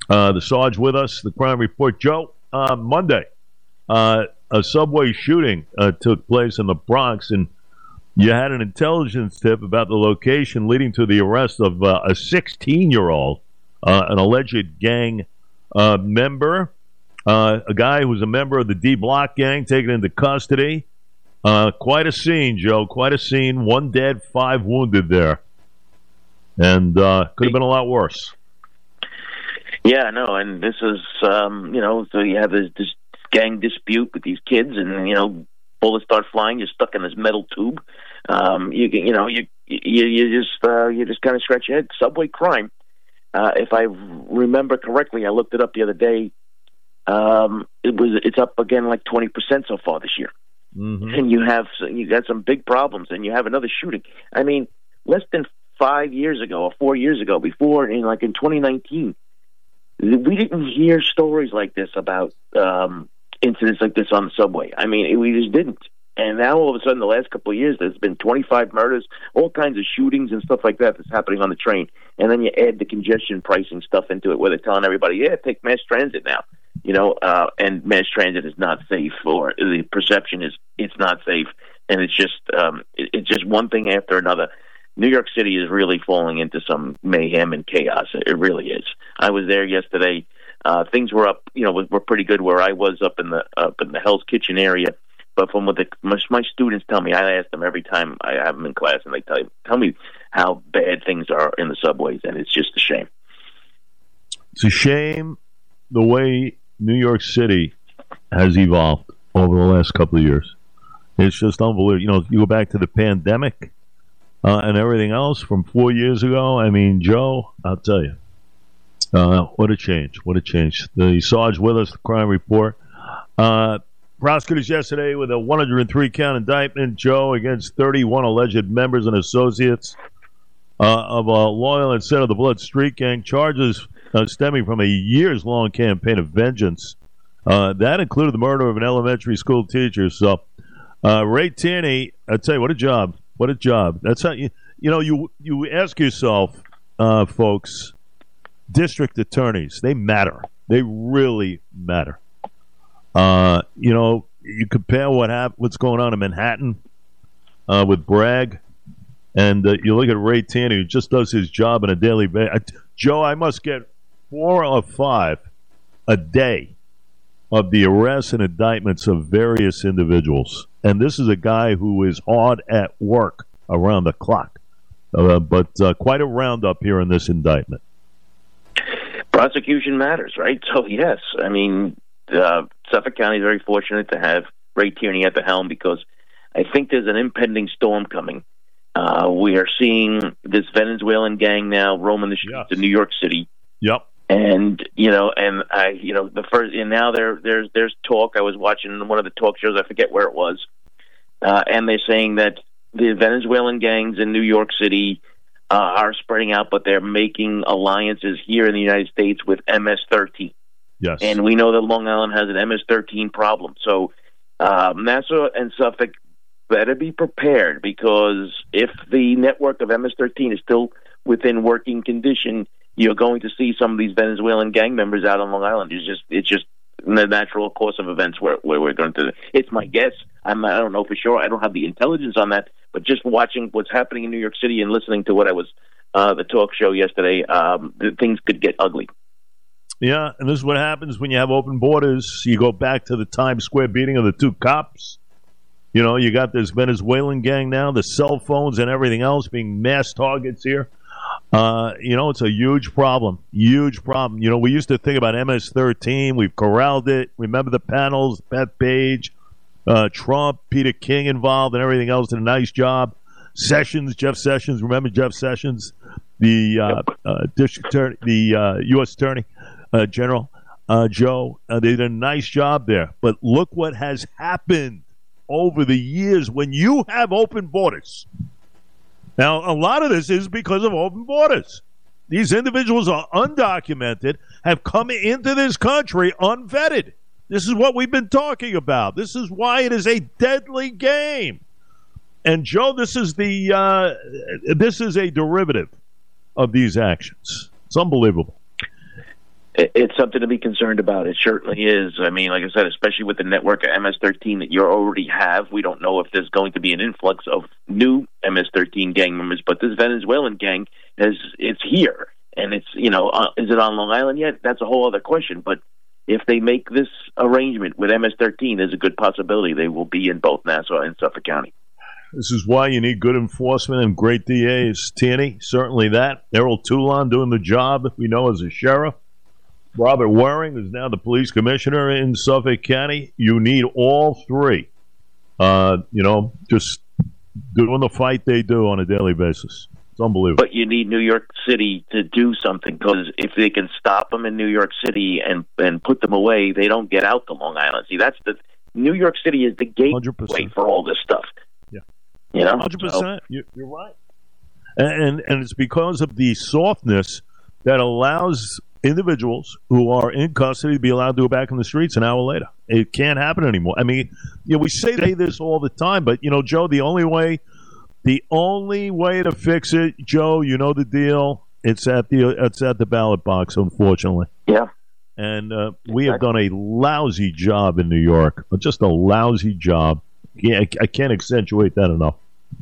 Uh, 0.07 0.33
the 0.33 0.41
Sarge 0.41 0.77
with 0.77 0.95
us, 0.95 1.21
the 1.23 1.31
crime 1.31 1.59
report. 1.59 1.99
Joe, 1.99 2.35
uh, 2.53 2.75
Monday, 2.75 3.25
uh, 3.89 4.25
a 4.51 4.61
subway 4.61 5.13
shooting 5.13 5.65
uh, 5.79 5.93
took 5.93 6.27
place 6.27 6.59
in 6.59 6.67
the 6.67 6.75
Bronx, 6.75 7.31
and 7.31 7.47
you 8.19 8.31
had 8.31 8.51
an 8.51 8.61
intelligence 8.61 9.39
tip 9.39 9.61
about 9.61 9.89
the 9.89 9.95
location 9.95 10.67
leading 10.67 10.91
to 10.93 11.05
the 11.05 11.19
arrest 11.19 11.59
of 11.59 11.83
uh, 11.83 12.01
a 12.03 12.15
16 12.15 12.89
year 12.89 13.09
old, 13.09 13.41
uh, 13.83 14.05
an 14.09 14.17
alleged 14.17 14.79
gang 14.79 15.27
uh, 15.75 15.97
member, 16.01 16.73
uh, 17.27 17.59
a 17.67 17.75
guy 17.75 18.01
who 18.01 18.07
was 18.07 18.23
a 18.23 18.25
member 18.25 18.57
of 18.57 18.67
the 18.67 18.73
D 18.73 18.95
Block 18.95 19.35
gang, 19.35 19.65
taken 19.65 19.91
into 19.91 20.09
custody. 20.09 20.87
quite 21.43 22.07
a 22.07 22.11
scene, 22.11 22.57
Joe. 22.57 22.87
Quite 22.87 23.13
a 23.13 23.19
scene. 23.19 23.65
One 23.65 23.91
dead, 23.91 24.21
five 24.33 24.63
wounded 24.63 25.09
there. 25.09 25.41
And 26.57 26.95
could 26.95 27.45
have 27.45 27.53
been 27.53 27.61
a 27.61 27.67
lot 27.67 27.87
worse. 27.87 28.33
Yeah, 29.83 30.09
no, 30.09 30.35
and 30.35 30.61
this 30.61 30.75
is 30.81 30.99
um, 31.21 31.75
you 31.75 31.81
know, 31.81 32.07
so 32.11 32.19
you 32.19 32.37
have 32.37 32.49
this, 32.49 32.71
this 32.75 32.87
gang 33.31 33.59
dispute 33.59 34.09
with 34.13 34.23
these 34.23 34.39
kids, 34.43 34.71
and 34.71 35.07
you 35.07 35.13
know, 35.13 35.45
bullets 35.79 36.05
start 36.05 36.25
flying. 36.31 36.57
You're 36.57 36.67
stuck 36.67 36.95
in 36.95 37.03
this 37.03 37.15
metal 37.15 37.45
tube. 37.55 37.79
Um, 38.27 38.71
you 38.71 38.87
you 38.91 39.13
know, 39.13 39.27
you 39.27 39.47
you, 39.65 40.05
you 40.05 40.41
just 40.41 40.63
uh, 40.63 40.87
you 40.87 41.05
just 41.05 41.21
kind 41.21 41.35
of 41.35 41.41
scratch 41.41 41.65
your 41.67 41.77
head. 41.77 41.87
Subway 41.99 42.27
crime. 42.27 42.71
Uh, 43.33 43.51
if 43.55 43.73
I 43.73 43.83
remember 43.83 44.77
correctly, 44.77 45.25
I 45.25 45.29
looked 45.29 45.53
it 45.53 45.61
up 45.61 45.73
the 45.73 45.83
other 45.83 45.93
day. 45.93 46.31
Um, 47.05 47.67
it 47.83 47.95
was 47.95 48.19
it's 48.23 48.37
up 48.37 48.59
again 48.59 48.87
like 48.87 49.03
twenty 49.03 49.27
percent 49.27 49.65
so 49.67 49.77
far 49.83 49.99
this 49.99 50.17
year, 50.17 50.31
mm-hmm. 50.75 51.13
and 51.13 51.31
you 51.31 51.41
have 51.45 51.67
you 51.79 52.09
got 52.09 52.25
some 52.25 52.41
big 52.41 52.65
problems, 52.65 53.07
and 53.11 53.25
you 53.25 53.31
have 53.31 53.45
another 53.45 53.69
shooting. 53.69 54.03
I 54.33 54.43
mean, 54.43 54.67
less 55.05 55.21
than 55.31 55.45
five 55.79 56.13
years 56.13 56.41
ago 56.41 56.63
or 56.63 56.71
four 56.79 56.95
years 56.95 57.21
ago, 57.21 57.39
before 57.39 57.89
in 57.89 58.01
like 58.01 58.23
in 58.23 58.33
2019, 58.33 59.15
we 60.01 60.35
didn't 60.35 60.67
hear 60.67 61.01
stories 61.01 61.51
like 61.53 61.73
this 61.75 61.89
about 61.95 62.33
um, 62.55 63.09
incidents 63.41 63.81
like 63.81 63.95
this 63.95 64.07
on 64.11 64.25
the 64.25 64.31
subway. 64.37 64.71
I 64.77 64.85
mean, 64.85 65.19
we 65.19 65.31
just 65.33 65.51
didn't. 65.51 65.79
And 66.17 66.39
now 66.39 66.57
all 66.57 66.75
of 66.75 66.81
a 66.81 66.83
sudden, 66.83 66.99
the 66.99 67.05
last 67.05 67.29
couple 67.29 67.51
of 67.51 67.57
years, 67.57 67.77
there's 67.79 67.97
been 67.97 68.15
25 68.15 68.73
murders, 68.73 69.07
all 69.35 69.49
kinds 69.49 69.77
of 69.77 69.85
shootings 69.85 70.31
and 70.31 70.41
stuff 70.41 70.61
like 70.63 70.79
that 70.79 70.97
that's 70.97 71.11
happening 71.11 71.41
on 71.41 71.49
the 71.49 71.55
train. 71.55 71.89
And 72.17 72.31
then 72.31 72.41
you 72.41 72.51
add 72.57 72.79
the 72.79 72.85
congestion 72.85 73.41
pricing 73.41 73.81
stuff 73.81 74.05
into 74.09 74.31
it, 74.31 74.39
where 74.39 74.49
they're 74.49 74.57
telling 74.57 74.83
everybody, 74.83 75.17
"Yeah, 75.17 75.35
take 75.35 75.63
mass 75.63 75.79
transit 75.87 76.25
now." 76.25 76.43
you 76.83 76.93
know, 76.93 77.13
uh, 77.21 77.47
and 77.57 77.85
mass 77.85 78.05
transit 78.13 78.45
is 78.45 78.53
not 78.57 78.79
safe, 78.89 79.13
or 79.25 79.53
the 79.57 79.83
perception 79.91 80.41
is 80.41 80.53
it's 80.77 80.97
not 80.97 81.19
safe, 81.25 81.47
and 81.89 82.01
it's 82.01 82.15
just 82.15 82.39
um, 82.57 82.83
it, 82.95 83.09
it's 83.13 83.27
just 83.27 83.45
one 83.45 83.69
thing 83.69 83.89
after 83.91 84.17
another. 84.17 84.47
New 84.95 85.09
York 85.09 85.27
City 85.35 85.57
is 85.57 85.69
really 85.69 85.99
falling 86.03 86.39
into 86.39 86.59
some 86.67 86.95
mayhem 87.03 87.53
and 87.53 87.67
chaos. 87.67 88.07
It 88.13 88.37
really 88.37 88.69
is. 88.69 88.85
I 89.19 89.29
was 89.31 89.47
there 89.47 89.65
yesterday. 89.65 90.25
Uh, 90.65 90.85
things 90.91 91.13
were 91.13 91.27
up, 91.27 91.43
you 91.53 91.65
know, 91.65 91.85
were 91.89 91.99
pretty 91.99 92.23
good 92.23 92.41
where 92.41 92.61
I 92.61 92.71
was 92.71 92.99
up 93.01 93.19
in 93.19 93.29
the 93.29 93.43
up 93.55 93.75
in 93.81 93.91
the 93.91 93.99
Hell's 93.99 94.23
Kitchen 94.27 94.57
area. 94.57 94.95
But 95.37 95.51
from 95.51 95.67
what 95.67 95.75
the, 95.75 95.85
my, 96.01 96.17
my 96.31 96.41
students 96.51 96.83
tell 96.89 96.99
me, 96.99 97.13
I 97.13 97.37
ask 97.37 97.51
them 97.51 97.61
every 97.63 97.83
time 97.83 98.17
I 98.21 98.43
have 98.43 98.55
them 98.55 98.65
in 98.65 98.73
class, 98.73 99.01
and 99.05 99.13
they 99.13 99.21
tell 99.21 99.37
tell 99.67 99.77
me 99.77 99.95
how 100.31 100.63
bad 100.73 101.03
things 101.05 101.27
are 101.29 101.53
in 101.59 101.69
the 101.69 101.77
subways, 101.79 102.21
and 102.23 102.35
it's 102.37 102.51
just 102.51 102.69
a 102.75 102.79
shame. 102.79 103.07
It's 104.53 104.63
a 104.63 104.71
shame 104.71 105.37
the 105.91 106.01
way 106.01 106.57
New 106.79 106.95
York 106.95 107.21
City 107.21 107.75
has 108.31 108.57
evolved 108.57 109.11
over 109.35 109.55
the 109.55 109.65
last 109.65 109.93
couple 109.93 110.17
of 110.17 110.25
years. 110.25 110.55
It's 111.19 111.39
just 111.39 111.61
unbelievable. 111.61 112.01
You 112.01 112.07
know, 112.07 112.25
you 112.31 112.39
go 112.39 112.45
back 112.47 112.71
to 112.71 112.79
the 112.79 112.87
pandemic 112.87 113.71
uh, 114.43 114.61
and 114.63 114.75
everything 114.75 115.11
else 115.11 115.39
from 115.39 115.63
four 115.63 115.91
years 115.91 116.23
ago. 116.23 116.57
I 116.57 116.71
mean, 116.71 116.99
Joe, 116.99 117.53
I'll 117.63 117.77
tell 117.77 118.03
you, 118.03 118.15
uh, 119.13 119.43
what 119.55 119.69
a 119.69 119.77
change! 119.77 120.17
What 120.23 120.35
a 120.35 120.41
change! 120.41 120.87
The 120.95 121.21
Sarge 121.21 121.59
with 121.59 121.77
us, 121.77 121.91
the 121.91 121.99
crime 121.99 122.27
report. 122.27 122.79
Uh, 123.37 123.77
prosecutors 124.19 124.69
yesterday 124.69 125.15
with 125.15 125.31
a 125.31 125.39
103 125.39 126.09
count 126.09 126.37
indictment, 126.37 126.95
Joe, 126.95 127.33
against 127.33 127.75
31 127.75 128.23
alleged 128.23 128.69
members 128.69 129.05
and 129.05 129.15
associates 129.15 129.95
uh, 130.79 130.83
of 130.83 131.27
a 131.27 131.47
loyal 131.47 131.91
and 131.91 132.03
set 132.03 132.21
of 132.21 132.27
the 132.27 132.35
Blood 132.35 132.59
Street 132.59 132.95
Gang. 132.95 133.23
Charges 133.23 133.87
uh, 134.13 134.25
stemming 134.25 134.65
from 134.65 134.79
a 134.79 134.85
years 134.85 135.45
long 135.45 135.71
campaign 135.71 136.19
of 136.19 136.29
vengeance. 136.29 136.95
Uh, 137.45 137.73
that 137.73 137.99
included 137.99 138.33
the 138.33 138.39
murder 138.39 138.67
of 138.67 138.77
an 138.77 138.83
elementary 138.83 139.37
school 139.37 139.65
teacher. 139.65 140.09
So, 140.09 140.41
uh, 141.03 141.25
Ray 141.25 141.49
Tierney, 141.49 142.13
I 142.27 142.37
tell 142.37 142.55
you, 142.55 142.61
what 142.61 142.71
a 142.71 142.75
job! 142.75 143.17
What 143.37 143.49
a 143.49 143.55
job! 143.55 143.99
That's 144.01 144.23
how 144.23 144.31
you 144.31 144.49
you 144.79 144.89
know 144.89 144.99
you 144.99 145.31
you 145.39 145.69
ask 145.69 145.99
yourself, 145.99 146.61
uh, 146.99 147.25
folks, 147.25 147.93
district 148.69 149.17
attorneys 149.17 149.79
they 149.81 149.93
matter. 149.93 150.41
They 150.67 150.81
really 150.81 151.61
matter. 151.73 152.19
Uh, 153.17 153.63
you 153.75 153.91
know, 153.95 154.25
you 154.43 154.67
compare 154.67 155.09
what 155.09 155.31
hap- 155.31 155.53
what's 155.55 155.77
going 155.77 155.99
on 155.99 156.13
in 156.13 156.19
Manhattan 156.19 156.79
uh, 157.67 157.83
with 157.87 158.05
Bragg, 158.05 158.59
and 159.35 159.65
you 159.83 159.95
look 159.95 160.07
at 160.07 160.17
Ray 160.17 160.43
Tierney, 160.43 160.75
who 160.75 160.83
just 160.83 161.09
does 161.09 161.31
his 161.31 161.49
job 161.49 161.83
on 161.83 161.89
a 161.89 161.95
daily 161.95 162.27
basis. 162.27 162.61
Joe, 162.95 163.23
I 163.23 163.33
must 163.33 163.63
get 163.63 163.89
four 164.29 164.63
or 164.63 164.83
five 164.83 165.39
a 166.07 166.15
day 166.15 166.75
of 167.51 167.71
the 167.71 167.85
arrests 167.85 168.33
and 168.33 168.43
indictments 168.43 169.07
of 169.07 169.25
various 169.25 169.83
individuals. 169.83 170.67
And 170.83 171.01
this 171.01 171.17
is 171.17 171.27
a 171.27 171.35
guy 171.35 171.73
who 171.73 172.03
is 172.03 172.21
hard 172.27 172.61
at 172.69 172.93
work 172.99 173.47
around 173.67 174.03
the 174.03 174.13
clock. 174.13 174.59
Uh, 175.17 175.39
but 175.39 175.69
uh, 175.81 175.95
quite 175.95 176.21
a 176.21 176.25
roundup 176.25 176.83
here 176.83 177.01
in 177.01 177.07
this 177.07 177.29
indictment. 177.29 177.81
Prosecution 179.31 179.97
matters, 179.97 180.35
right? 180.37 180.61
So, 180.71 180.85
yes. 180.85 181.17
I 181.43 181.49
mean, 181.49 181.95
uh, 182.33 182.63
Suffolk 182.91 183.15
County 183.15 183.37
is 183.37 183.43
very 183.43 183.59
fortunate 183.59 184.09
to 184.11 184.19
have 184.19 184.43
Ray 184.75 184.91
Tierney 184.91 185.25
at 185.25 185.33
the 185.33 185.41
helm 185.41 185.67
because 185.67 186.03
I 186.55 186.63
think 186.71 186.89
there's 186.89 187.07
an 187.07 187.15
impending 187.15 187.69
storm 187.73 188.05
coming. 188.05 188.43
Uh, 188.95 189.29
we 189.29 189.57
are 189.57 189.67
seeing 189.79 190.35
this 190.43 190.65
Venezuelan 190.73 191.37
gang 191.37 191.69
now 191.69 191.97
roaming 191.97 192.29
the 192.29 192.35
streets 192.35 192.67
yes. 192.69 192.71
of 192.71 192.79
New 192.79 192.89
York 192.89 193.11
City. 193.21 193.47
Yep 193.79 194.07
and 194.29 194.87
you 194.95 195.11
know, 195.11 195.31
and 195.35 195.63
I, 195.71 195.89
you 195.89 196.13
know, 196.13 196.27
the 196.27 196.43
first, 196.51 196.73
and 196.75 196.89
now 196.89 197.11
there, 197.11 197.39
there's, 197.41 197.69
there's 197.73 197.95
talk. 198.03 198.35
I 198.35 198.41
was 198.41 198.57
watching 198.57 199.07
one 199.07 199.19
of 199.19 199.25
the 199.25 199.31
talk 199.31 199.57
shows. 199.57 199.79
I 199.79 199.87
forget 199.87 200.11
where 200.11 200.25
it 200.27 200.33
was, 200.33 200.65
uh, 201.41 201.63
and 201.65 201.87
they're 201.87 201.99
saying 202.07 202.35
that 202.35 202.59
the 202.93 203.13
Venezuelan 203.13 203.79
gangs 203.79 204.19
in 204.19 204.33
New 204.33 204.41
York 204.41 204.69
City 204.81 205.21
uh, 205.69 205.75
are 205.75 206.13
spreading 206.13 206.51
out, 206.51 206.67
but 206.69 206.83
they're 206.83 207.01
making 207.01 207.63
alliances 207.65 208.37
here 208.45 208.65
in 208.65 208.73
the 208.73 208.81
United 208.81 209.09
States 209.09 209.45
with 209.45 209.59
MS-13. 209.67 210.53
Yes, 210.99 211.19
and 211.21 211.43
we 211.43 211.55
know 211.55 211.73
that 211.73 211.81
Long 211.81 212.07
Island 212.07 212.33
has 212.33 212.49
an 212.49 212.69
MS-13 212.69 213.31
problem. 213.31 213.75
So 213.83 214.13
uh, 214.59 214.93
Nassau 214.95 215.47
and 215.53 215.71
Suffolk 215.77 216.11
better 216.69 216.95
be 216.95 217.11
prepared 217.11 217.81
because 217.81 218.51
if 218.73 218.89
the 219.11 219.35
network 219.35 219.81
of 219.81 219.89
MS-13 219.89 220.53
is 220.53 220.59
still 220.59 220.89
within 221.25 221.63
working 221.63 222.03
condition 222.03 222.67
you're 222.97 223.15
going 223.15 223.41
to 223.41 223.49
see 223.57 223.73
some 223.79 223.91
of 223.91 223.97
these 223.97 224.11
Venezuelan 224.13 224.71
gang 224.71 224.95
members 224.95 225.23
out 225.23 225.39
on 225.39 225.51
Long 225.51 225.63
Island. 225.63 225.93
It's 225.93 226.05
just 226.05 226.23
it's 226.29 226.49
just 226.49 226.65
the 227.05 227.27
natural 227.27 227.69
course 227.69 227.97
of 227.99 228.09
events 228.09 228.41
where, 228.41 228.57
where 228.63 228.81
we're 228.81 228.93
going 228.93 229.13
to. 229.13 229.31
It's 229.53 229.71
my 229.71 229.85
guess. 229.85 230.11
I'm 230.43 230.65
I 230.65 230.79
don't 230.79 230.91
know 230.91 231.05
for 231.05 231.15
sure. 231.15 231.37
I 231.37 231.47
don't 231.47 231.61
have 231.61 231.73
the 231.73 231.85
intelligence 231.85 232.35
on 232.35 232.49
that, 232.49 232.69
but 232.91 233.03
just 233.03 233.23
watching 233.23 233.69
what's 233.71 233.91
happening 233.91 234.25
in 234.25 234.31
New 234.31 234.39
York 234.39 234.55
City 234.59 234.81
and 234.81 234.91
listening 234.91 235.23
to 235.25 235.35
what 235.35 235.47
I 235.47 235.51
was 235.51 235.67
uh, 236.15 236.33
the 236.33 236.43
talk 236.43 236.71
show 236.73 236.91
yesterday, 236.91 237.45
um, 237.45 237.93
things 238.19 238.39
could 238.45 238.59
get 238.59 238.75
ugly. 238.79 239.07
Yeah, 239.99 240.31
and 240.39 240.47
this 240.47 240.59
is 240.59 240.63
what 240.63 240.77
happens 240.77 241.19
when 241.19 241.31
you 241.31 241.37
have 241.37 241.49
open 241.49 241.79
borders. 241.79 242.43
You 242.45 242.57
go 242.59 242.71
back 242.71 243.05
to 243.05 243.15
the 243.15 243.25
Times 243.25 243.63
Square 243.63 243.89
beating 243.89 244.17
of 244.17 244.25
the 244.25 244.31
two 244.31 244.53
cops. 244.53 245.17
You 245.91 246.03
know, 246.03 246.17
you 246.17 246.31
got 246.31 246.53
this 246.53 246.69
Venezuelan 246.69 247.41
gang 247.41 247.69
now, 247.69 247.91
the 247.91 248.03
cell 248.03 248.39
phones 248.39 248.77
and 248.77 248.89
everything 248.89 249.23
else 249.23 249.47
being 249.47 249.81
mass 249.81 250.13
targets 250.13 250.63
here. 250.63 250.89
Uh, 251.51 251.93
you 251.99 252.15
know, 252.15 252.29
it's 252.29 252.41
a 252.41 252.51
huge 252.51 252.93
problem. 252.93 253.39
Huge 253.51 254.03
problem. 254.03 254.41
You 254.41 254.51
know, 254.51 254.59
we 254.59 254.71
used 254.71 254.89
to 254.89 254.99
think 254.99 255.17
about 255.17 255.33
MS-13. 255.33 256.35
We've 256.35 256.55
corralled 256.55 257.09
it. 257.09 257.31
Remember 257.37 257.71
the 257.71 257.79
panels, 257.79 258.41
Bethpage, 258.51 259.31
uh, 259.87 260.09
Trump, 260.13 260.59
Peter 260.69 260.93
King 260.93 261.25
involved, 261.25 261.73
and 261.73 261.83
everything 261.83 262.09
else. 262.09 262.27
Did 262.27 262.39
a 262.39 262.43
nice 262.43 262.71
job. 262.71 263.15
Sessions, 263.55 264.15
Jeff 264.15 264.35
Sessions. 264.35 264.83
Remember 264.83 265.09
Jeff 265.09 265.33
Sessions, 265.33 265.93
the 266.37 266.79
uh, 266.79 267.27
uh 267.27 267.47
district 267.55 267.87
attorney, 267.87 268.17
the 268.21 268.83
U.S. 268.85 269.09
Uh, 269.09 269.13
attorney 269.17 269.45
Uh, 269.93 270.05
general, 270.05 270.49
uh, 270.89 271.07
Joe. 271.07 271.59
Uh, 271.69 271.79
they 271.79 271.89
did 271.89 272.01
a 272.01 272.09
nice 272.09 272.47
job 272.47 272.87
there. 272.87 273.13
But 273.21 273.37
look 273.41 273.69
what 273.71 273.95
has 273.95 274.25
happened 274.37 275.03
over 275.49 275.85
the 275.85 275.97
years 275.97 276.51
when 276.51 276.73
you 276.73 277.05
have 277.07 277.31
open 277.31 277.67
borders 277.67 278.27
now, 279.37 279.69
a 279.69 279.73
lot 279.73 280.03
of 280.03 280.09
this 280.09 280.29
is 280.29 280.47
because 280.47 280.83
of 280.83 280.93
open 280.93 281.23
borders. 281.23 281.81
These 282.29 282.51
individuals 282.51 283.07
are 283.07 283.27
undocumented, 283.33 284.37
have 284.63 284.83
come 284.83 285.11
into 285.11 285.55
this 285.55 285.77
country 285.77 286.33
unvetted. 286.41 287.13
This 287.47 287.65
is 287.65 287.73
what 287.73 287.95
we've 287.95 288.11
been 288.11 288.29
talking 288.29 288.75
about. 288.75 289.15
This 289.15 289.35
is 289.35 289.49
why 289.49 289.81
it 289.81 289.93
is 289.93 290.07
a 290.07 290.19
deadly 290.19 290.89
game. 290.89 291.61
And 292.43 292.65
Joe, 292.65 292.93
this 292.93 293.15
is 293.15 293.35
the 293.35 293.71
uh, 293.73 294.13
this 294.75 294.99
is 294.99 295.17
a 295.17 295.29
derivative 295.29 295.89
of 296.57 296.71
these 296.71 296.97
actions. 296.97 297.69
It's 297.85 297.95
unbelievable 297.95 298.59
it's 299.77 300.17
something 300.17 300.41
to 300.41 300.47
be 300.47 300.57
concerned 300.57 300.99
about. 300.99 301.27
It 301.27 301.37
certainly 301.41 301.83
is. 301.83 302.13
I 302.19 302.31
mean, 302.31 302.49
like 302.49 302.63
I 302.63 302.69
said, 302.73 302.87
especially 302.87 303.25
with 303.25 303.37
the 303.37 303.43
network 303.43 303.83
of 303.83 304.01
MS-13 304.01 304.59
that 304.59 304.71
you 304.71 304.81
already 304.81 305.27
have, 305.27 305.71
we 305.71 305.83
don't 305.83 306.01
know 306.01 306.19
if 306.19 306.27
there's 306.33 306.49
going 306.49 306.71
to 306.73 306.79
be 306.79 306.93
an 306.93 307.01
influx 307.01 307.45
of 307.51 307.65
new 307.87 308.27
MS-13 308.43 309.13
gang 309.13 309.37
members. 309.37 309.61
But 309.65 309.79
this 309.79 309.93
Venezuelan 309.95 310.55
gang 310.55 310.87
is 311.17 311.35
it's 311.59 311.81
here, 311.87 312.27
and 312.55 312.73
it's 312.73 312.87
you 312.95 313.11
know, 313.11 313.29
uh, 313.29 313.51
is 313.55 313.69
it 313.69 313.79
on 313.79 313.95
Long 313.95 314.11
Island 314.11 314.39
yet? 314.39 314.59
That's 314.63 314.81
a 314.81 314.85
whole 314.85 315.07
other 315.07 315.19
question. 315.19 315.61
But 315.61 315.79
if 316.27 316.41
they 316.47 316.59
make 316.59 316.89
this 316.89 317.07
arrangement 317.37 317.99
with 317.99 318.09
MS-13, 318.09 318.77
there's 318.77 318.93
a 318.93 318.97
good 318.97 319.15
possibility 319.15 319.73
they 319.73 319.87
will 319.87 320.05
be 320.05 320.27
in 320.27 320.39
both 320.39 320.61
Nassau 320.65 321.01
and 321.01 321.15
Suffolk 321.19 321.43
County. 321.43 321.73
This 322.33 322.51
is 322.51 322.67
why 322.67 322.87
you 322.87 322.99
need 322.99 323.21
good 323.21 323.35
enforcement 323.35 324.03
and 324.03 324.15
great 324.15 324.45
DAs. 324.45 325.13
Tierney, 325.17 325.59
certainly 325.61 326.09
that. 326.09 326.45
Errol 326.53 326.79
Toulon 326.79 327.29
doing 327.29 327.49
the 327.49 327.59
job 327.59 328.03
we 328.17 328.27
know 328.27 328.51
as 328.51 328.61
a 328.61 328.69
sheriff. 328.69 329.13
Robert 329.97 330.29
Waring, 330.29 330.73
who's 330.73 330.91
now 330.91 331.09
the 331.09 331.17
police 331.17 331.51
commissioner 331.51 332.09
in 332.11 332.35
Suffolk 332.35 332.83
County. 332.83 333.33
You 333.37 333.59
need 333.59 333.83
all 333.95 334.43
three. 334.47 334.89
Uh, 335.59 335.97
you 336.11 336.21
know, 336.21 336.53
just 336.69 336.99
doing 337.73 337.99
the 337.99 338.09
fight 338.09 338.45
they 338.45 338.61
do 338.61 338.87
on 338.87 338.99
a 338.99 339.05
daily 339.05 339.33
basis. 339.33 339.87
It's 340.11 340.21
unbelievable. 340.21 340.63
But 340.63 340.73
you 340.73 340.85
need 340.85 341.09
New 341.09 341.19
York 341.19 341.49
City 341.67 342.05
to 342.11 342.23
do 342.23 342.53
something 342.55 342.97
because 342.97 343.31
if 343.37 343.51
they 343.57 343.69
can 343.69 343.89
stop 343.99 344.29
them 344.29 344.45
in 344.45 344.55
New 344.55 344.67
York 344.67 344.91
City 345.05 345.39
and 345.45 345.65
and 345.77 346.01
put 346.01 346.21
them 346.21 346.33
away, 346.33 346.71
they 346.71 346.87
don't 346.87 347.09
get 347.09 347.23
out 347.23 347.45
to 347.47 347.53
Long 347.53 347.77
Island. 347.77 348.05
See, 348.09 348.17
that's 348.17 348.37
the 348.45 348.55
New 348.93 349.13
York 349.13 349.35
City 349.43 349.65
is 349.65 349.75
the 349.77 349.85
gateway 349.85 350.21
100%. 350.21 350.73
for 350.73 350.87
all 350.87 351.03
this 351.03 351.17
stuff. 351.23 351.45
Yeah, 351.91 351.99
you 352.53 352.63
know, 352.63 352.77
hundred 352.77 353.01
so. 353.01 353.21
percent. 353.21 353.43
You're 353.49 353.63
right, 353.75 354.15
and 354.97 355.41
and 355.47 355.61
it's 355.63 355.73
because 355.73 356.21
of 356.21 356.35
the 356.35 356.55
softness 356.55 357.41
that 357.83 357.99
allows 357.99 358.79
individuals 359.07 359.77
who 359.89 360.11
are 360.11 360.31
in 360.31 360.53
custody 360.53 360.95
to 360.95 360.99
be 360.99 361.09
allowed 361.09 361.37
to 361.37 361.43
go 361.43 361.47
back 361.47 361.71
in 361.71 361.77
the 361.77 361.83
streets 361.83 362.17
an 362.17 362.23
hour 362.23 362.41
later. 362.41 362.67
It 362.87 363.13
can't 363.13 363.39
happen 363.39 363.65
anymore. 363.65 363.95
I 363.97 364.03
mean, 364.03 364.29
you 364.65 364.77
know, 364.77 364.79
we 364.79 364.89
say 364.89 365.33
this 365.33 365.59
all 365.59 365.79
the 365.79 365.89
time, 365.89 366.23
but 366.23 366.43
you 366.43 366.49
know, 366.49 366.61
Joe, 366.61 366.87
the 366.87 367.01
only 367.01 367.23
way, 367.23 367.59
the 368.23 368.43
only 368.51 369.11
way 369.11 369.43
to 369.43 369.51
fix 369.51 369.93
it, 369.93 370.15
Joe, 370.19 370.61
you 370.61 370.77
know 370.77 370.93
the 370.93 371.05
deal. 371.05 371.65
It's 371.83 372.07
at 372.07 372.29
the 372.29 372.49
it's 372.65 372.81
at 372.81 372.97
the 372.97 373.05
ballot 373.05 373.43
box, 373.43 373.77
unfortunately. 373.77 374.47
Yeah. 374.67 374.87
And 375.37 375.71
uh, 375.71 375.91
we 376.09 376.25
have 376.25 376.39
done 376.39 376.57
a 376.57 376.69
lousy 376.69 377.51
job 377.51 377.99
in 377.99 378.09
New 378.09 378.17
York, 378.17 378.65
just 378.79 379.01
a 379.01 379.07
lousy 379.07 379.75
job. 379.75 380.21
Yeah, 380.55 380.81
I 380.99 381.05
can't 381.05 381.31
accentuate 381.31 381.93
that 381.95 382.09
enough. 382.09 382.35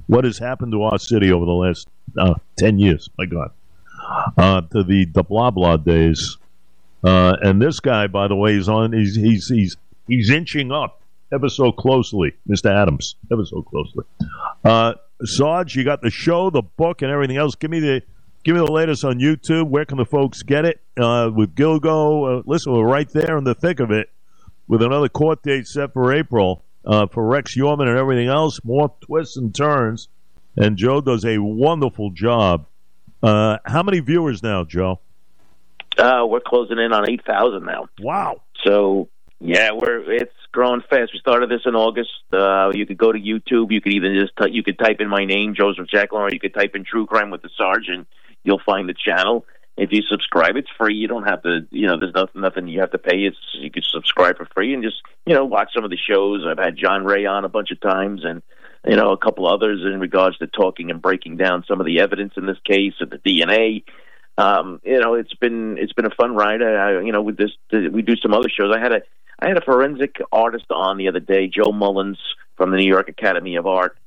What 0.07 0.23
has 0.23 0.37
happened 0.37 0.71
to 0.71 0.83
our 0.83 0.97
city 0.97 1.33
over 1.33 1.45
the 1.45 1.51
last 1.51 1.89
uh, 2.17 2.35
10 2.57 2.79
years? 2.79 3.09
My 3.17 3.25
God. 3.25 3.51
Uh, 4.37 4.61
to 4.61 4.83
the, 4.83 5.05
the 5.05 5.23
blah 5.23 5.51
blah 5.51 5.77
days. 5.77 6.37
Uh, 7.03 7.35
and 7.41 7.61
this 7.61 7.79
guy, 7.79 8.07
by 8.07 8.27
the 8.27 8.35
way, 8.35 8.55
is 8.55 8.67
on. 8.67 8.93
He's 8.93 9.15
he's 9.15 9.47
he's 9.47 9.77
he's 10.07 10.29
inching 10.29 10.71
up 10.71 11.01
ever 11.31 11.49
so 11.49 11.71
closely, 11.71 12.33
Mr. 12.49 12.71
Adams, 12.71 13.15
ever 13.31 13.45
so 13.45 13.61
closely. 13.61 14.05
Uh, 14.63 14.93
you 15.19 15.83
got 15.83 16.01
the 16.01 16.09
show, 16.09 16.49
the 16.49 16.61
book, 16.61 17.01
and 17.01 17.11
everything 17.11 17.37
else. 17.37 17.55
Give 17.55 17.69
me 17.71 17.79
the 17.79 18.01
give 18.43 18.55
me 18.55 18.65
the 18.65 18.71
latest 18.71 19.03
on 19.03 19.19
YouTube. 19.19 19.69
Where 19.69 19.85
can 19.85 19.97
the 19.97 20.05
folks 20.05 20.43
get 20.43 20.65
it? 20.65 20.81
Uh, 20.97 21.29
with 21.33 21.55
Gilgo, 21.55 22.39
uh, 22.39 22.43
listen, 22.45 22.73
we're 22.73 22.85
right 22.85 23.09
there 23.09 23.37
in 23.37 23.43
the 23.43 23.55
thick 23.55 23.79
of 23.79 23.91
it 23.91 24.09
with 24.67 24.81
another 24.81 25.09
court 25.09 25.43
date 25.43 25.67
set 25.67 25.93
for 25.93 26.13
April 26.13 26.63
uh, 26.85 27.07
for 27.07 27.25
Rex 27.25 27.55
Heuermann 27.55 27.87
and 27.87 27.97
everything 27.97 28.27
else. 28.27 28.59
More 28.63 28.93
twists 29.01 29.37
and 29.37 29.53
turns, 29.53 30.07
and 30.55 30.77
Joe 30.77 31.01
does 31.01 31.25
a 31.25 31.39
wonderful 31.39 32.11
job. 32.11 32.65
Uh, 33.23 33.57
how 33.65 33.83
many 33.83 33.99
viewers 33.99 34.43
now, 34.43 34.63
Joe? 34.63 34.99
Uh, 35.97 36.25
we're 36.27 36.41
closing 36.41 36.77
in 36.77 36.91
on 36.93 37.09
eight 37.09 37.25
thousand 37.25 37.65
now. 37.65 37.87
Wow! 37.99 38.41
So 38.63 39.09
yeah, 39.39 39.71
we're 39.71 40.11
it's 40.11 40.33
growing 40.51 40.81
fast. 40.89 41.11
We 41.13 41.19
started 41.19 41.49
this 41.49 41.61
in 41.65 41.75
August. 41.75 42.11
Uh, 42.31 42.71
you 42.73 42.85
could 42.85 42.97
go 42.97 43.11
to 43.11 43.19
YouTube. 43.19 43.71
You 43.71 43.81
could 43.81 43.93
even 43.93 44.19
just 44.19 44.33
t- 44.37 44.53
you 44.53 44.63
could 44.63 44.79
type 44.79 44.99
in 44.99 45.07
my 45.07 45.25
name, 45.25 45.55
Joseph 45.55 45.87
Giacalone, 45.87 46.11
or 46.11 46.29
you 46.31 46.39
could 46.39 46.53
type 46.53 46.75
in 46.75 46.83
True 46.83 47.05
Crime 47.05 47.29
with 47.29 47.41
the 47.41 47.49
Sergeant. 47.57 48.07
You'll 48.43 48.61
find 48.65 48.87
the 48.89 48.93
channel. 48.93 49.45
If 49.77 49.91
you 49.91 50.01
subscribe, 50.03 50.55
it's 50.55 50.69
free. 50.77 50.95
You 50.95 51.09
don't 51.09 51.27
have 51.27 51.43
to, 51.43 51.67
you 51.69 51.87
know, 51.87 51.99
there's 51.99 52.13
nothing 52.13 52.41
nothing 52.41 52.67
you 52.67 52.79
have 52.79 52.91
to 52.91 52.97
pay. 52.97 53.25
It's 53.25 53.37
you 53.53 53.69
can 53.69 53.83
subscribe 53.83 54.37
for 54.37 54.45
free 54.53 54.73
and 54.73 54.81
just, 54.81 55.01
you 55.25 55.33
know, 55.33 55.43
watch 55.43 55.73
some 55.73 55.83
of 55.83 55.89
the 55.89 55.97
shows. 55.97 56.45
I've 56.47 56.57
had 56.57 56.77
John 56.77 57.03
Ray 57.03 57.25
on 57.25 57.43
a 57.43 57.49
bunch 57.49 57.71
of 57.71 57.81
times 57.81 58.23
and 58.23 58.41
you 58.87 58.95
know 58.95 59.11
a 59.11 59.17
couple 59.17 59.47
others 59.47 59.81
in 59.81 59.99
regards 59.99 60.37
to 60.37 60.47
talking 60.47 60.91
and 60.91 61.01
breaking 61.01 61.37
down 61.37 61.63
some 61.67 61.79
of 61.79 61.85
the 61.85 61.99
evidence 61.99 62.33
in 62.37 62.45
this 62.45 62.59
case 62.65 62.93
and 62.99 63.11
the 63.11 63.17
DNA 63.17 63.83
um, 64.37 64.81
you 64.83 64.99
know, 64.99 65.13
it's 65.13 65.33
been 65.33 65.77
it's 65.77 65.93
been 65.93 66.05
a 66.05 66.15
fun 66.15 66.35
ride. 66.35 66.61
I, 66.61 67.01
you 67.01 67.11
know, 67.11 67.21
with 67.21 67.37
this, 67.37 67.51
we 67.71 68.01
do 68.01 68.15
some 68.17 68.33
other 68.33 68.49
shows. 68.49 68.73
I 68.75 68.79
had 68.79 68.91
a 68.91 69.01
I 69.39 69.47
had 69.47 69.57
a 69.57 69.61
forensic 69.61 70.21
artist 70.31 70.65
on 70.69 70.97
the 70.97 71.07
other 71.07 71.19
day, 71.19 71.47
Joe 71.47 71.71
Mullins 71.71 72.19
from 72.57 72.71
the 72.71 72.77
New 72.77 72.87
York 72.87 73.09
Academy 73.09 73.55
of 73.55 73.65
Art, 73.65 73.97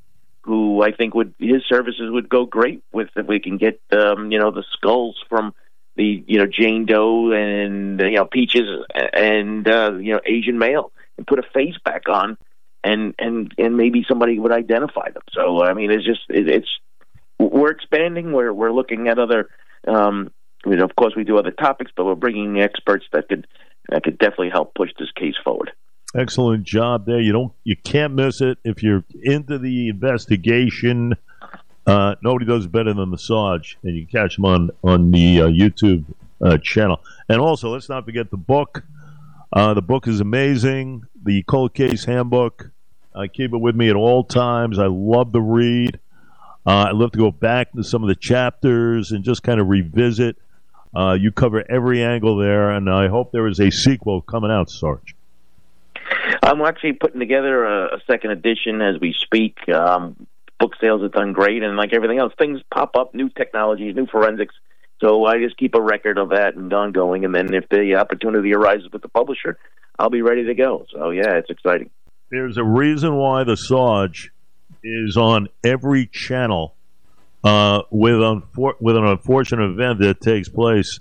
who 0.42 0.82
I 0.82 0.92
think 0.92 1.14
would 1.14 1.34
his 1.38 1.62
services 1.66 2.10
would 2.10 2.28
go 2.28 2.44
great 2.44 2.82
with 2.92 3.08
if 3.16 3.26
we 3.26 3.40
can 3.40 3.56
get 3.56 3.80
um, 3.92 4.30
you 4.30 4.38
know 4.38 4.50
the 4.50 4.64
skulls 4.72 5.16
from 5.28 5.54
the 5.96 6.22
you 6.26 6.38
know 6.38 6.46
Jane 6.46 6.84
Doe 6.84 7.32
and 7.32 7.98
you 7.98 8.16
know 8.16 8.26
Peaches 8.26 8.68
and 8.94 9.66
uh, 9.66 9.92
you 9.94 10.12
know 10.12 10.20
Asian 10.26 10.58
male 10.58 10.92
and 11.16 11.26
put 11.26 11.38
a 11.38 11.42
face 11.54 11.78
back 11.84 12.08
on 12.08 12.36
and 12.84 13.14
and 13.18 13.52
and 13.58 13.76
maybe 13.76 14.04
somebody 14.08 14.38
would 14.38 14.52
identify 14.52 15.10
them. 15.10 15.22
So 15.32 15.62
I 15.62 15.74
mean, 15.74 15.90
it's 15.90 16.04
just 16.04 16.20
it, 16.28 16.48
it's 16.48 16.68
we're 17.38 17.70
expanding. 17.70 18.32
We're 18.32 18.52
we're 18.52 18.72
looking 18.72 19.08
at 19.08 19.18
other 19.18 19.48
um, 19.86 20.30
I 20.64 20.70
mean, 20.70 20.80
of 20.80 20.94
course, 20.96 21.14
we 21.16 21.24
do 21.24 21.38
other 21.38 21.50
topics, 21.50 21.92
but 21.96 22.04
we're 22.04 22.14
bringing 22.14 22.60
experts 22.60 23.06
that 23.12 23.28
could 23.28 23.46
that 23.90 24.02
could 24.02 24.18
definitely 24.18 24.50
help 24.50 24.74
push 24.74 24.90
this 24.98 25.10
case 25.12 25.34
forward. 25.42 25.72
Excellent 26.14 26.64
job 26.64 27.06
there. 27.06 27.20
You 27.20 27.32
don't, 27.32 27.52
you 27.64 27.76
can't 27.76 28.14
miss 28.14 28.40
it 28.40 28.58
if 28.64 28.82
you're 28.82 29.04
into 29.22 29.58
the 29.58 29.88
investigation. 29.88 31.14
Uh, 31.86 32.16
nobody 32.22 32.44
does 32.44 32.66
better 32.66 32.92
than 32.92 33.10
the 33.10 33.18
Sarge, 33.18 33.78
and 33.82 33.96
you 33.96 34.06
can 34.06 34.22
catch 34.22 34.36
them 34.36 34.44
on 34.44 34.70
on 34.82 35.10
the 35.10 35.42
uh, 35.42 35.46
YouTube 35.46 36.04
uh, 36.42 36.58
channel. 36.58 37.00
And 37.28 37.40
also, 37.40 37.70
let's 37.70 37.88
not 37.88 38.04
forget 38.04 38.30
the 38.30 38.36
book. 38.36 38.84
Uh, 39.52 39.74
the 39.74 39.82
book 39.82 40.06
is 40.06 40.20
amazing. 40.20 41.06
The 41.22 41.42
Cold 41.44 41.74
Case 41.74 42.04
Handbook. 42.04 42.70
I 43.14 43.28
keep 43.28 43.52
it 43.52 43.58
with 43.58 43.74
me 43.74 43.88
at 43.88 43.96
all 43.96 44.22
times. 44.22 44.78
I 44.78 44.86
love 44.86 45.32
the 45.32 45.40
read. 45.40 45.98
Uh, 46.66 46.88
I'd 46.88 46.94
love 46.94 47.12
to 47.12 47.18
go 47.18 47.30
back 47.30 47.72
to 47.72 47.82
some 47.82 48.02
of 48.02 48.08
the 48.08 48.14
chapters 48.14 49.10
and 49.10 49.24
just 49.24 49.42
kind 49.42 49.58
of 49.60 49.68
revisit. 49.68 50.36
Uh, 50.94 51.16
you 51.18 51.32
cover 51.32 51.64
every 51.70 52.02
angle 52.02 52.36
there, 52.36 52.70
and 52.70 52.90
I 52.90 53.08
hope 53.08 53.32
there 53.32 53.46
is 53.46 53.58
a 53.58 53.70
sequel 53.70 54.20
coming 54.20 54.50
out, 54.50 54.70
Sarge. 54.70 55.14
I'm 56.42 56.60
actually 56.62 56.94
putting 56.94 57.20
together 57.20 57.64
a, 57.64 57.96
a 57.96 58.00
second 58.06 58.30
edition 58.30 58.80
as 58.82 59.00
we 59.00 59.14
speak. 59.18 59.68
Um, 59.68 60.26
book 60.58 60.74
sales 60.80 61.02
have 61.02 61.12
done 61.12 61.32
great, 61.32 61.62
and 61.62 61.76
like 61.76 61.92
everything 61.92 62.18
else, 62.18 62.32
things 62.38 62.60
pop 62.72 62.96
up, 62.96 63.14
new 63.14 63.28
technologies, 63.28 63.96
new 63.96 64.06
forensics. 64.06 64.54
So 65.00 65.24
I 65.24 65.38
just 65.38 65.56
keep 65.56 65.74
a 65.74 65.80
record 65.80 66.18
of 66.18 66.30
that 66.30 66.54
and 66.56 66.72
ongoing, 66.72 67.24
and 67.24 67.34
then 67.34 67.54
if 67.54 67.68
the 67.68 67.96
opportunity 67.96 68.52
arises 68.52 68.90
with 68.92 69.02
the 69.02 69.08
publisher, 69.08 69.58
I'll 69.98 70.10
be 70.10 70.22
ready 70.22 70.44
to 70.46 70.54
go. 70.54 70.86
So 70.92 71.10
yeah, 71.10 71.34
it's 71.34 71.50
exciting. 71.50 71.90
There's 72.30 72.56
a 72.56 72.64
reason 72.64 73.14
why 73.16 73.44
the 73.44 73.56
Sarge 73.56 74.32
is 74.82 75.16
on 75.16 75.48
every 75.64 76.06
channel 76.06 76.74
uh, 77.44 77.82
with 77.90 78.14
unfor- 78.14 78.80
with 78.80 78.96
an 78.96 79.04
unfortunate 79.04 79.70
event 79.70 80.00
that 80.00 80.20
takes 80.20 80.48
place 80.48 81.00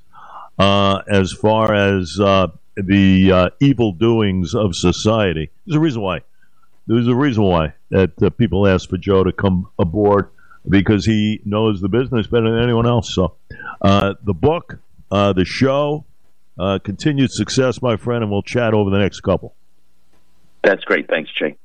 uh, 0.60 1.02
as 1.08 1.34
far 1.34 1.74
as 1.74 2.20
uh, 2.20 2.48
the 2.76 3.32
uh, 3.32 3.50
evil 3.60 3.92
doings 3.92 4.54
of 4.54 4.76
society. 4.76 5.50
There's 5.66 5.78
a 5.78 5.80
reason 5.80 6.02
why. 6.02 6.22
There's 6.86 7.08
a 7.08 7.16
reason 7.16 7.44
why 7.44 7.74
that 7.90 8.22
uh, 8.22 8.30
people 8.30 8.68
ask 8.68 8.90
for 8.90 8.98
Joe 8.98 9.24
to 9.24 9.32
come 9.32 9.68
aboard 9.78 10.30
because 10.70 11.06
he 11.06 11.42
knows 11.46 11.82
the 11.82 11.90
business 11.90 12.28
better 12.28 12.52
than 12.52 12.62
anyone 12.64 12.86
else. 12.86 13.14
So, 13.14 13.36
uh, 13.82 14.16
the 14.24 14.34
book, 14.34 14.80
the 15.10 15.46
show, 15.46 16.06
continued 16.58 17.32
success, 17.32 17.82
my 17.82 17.98
friend, 17.98 18.24
and 18.24 18.32
we'll 18.32 18.42
chat 18.42 18.74
over 18.74 18.90
the 18.90 19.00
next 19.00 19.22
couple. 19.22 19.56
That's 20.64 20.84
great. 20.84 21.08
Thanks, 21.08 21.32
Jay. 21.32 21.56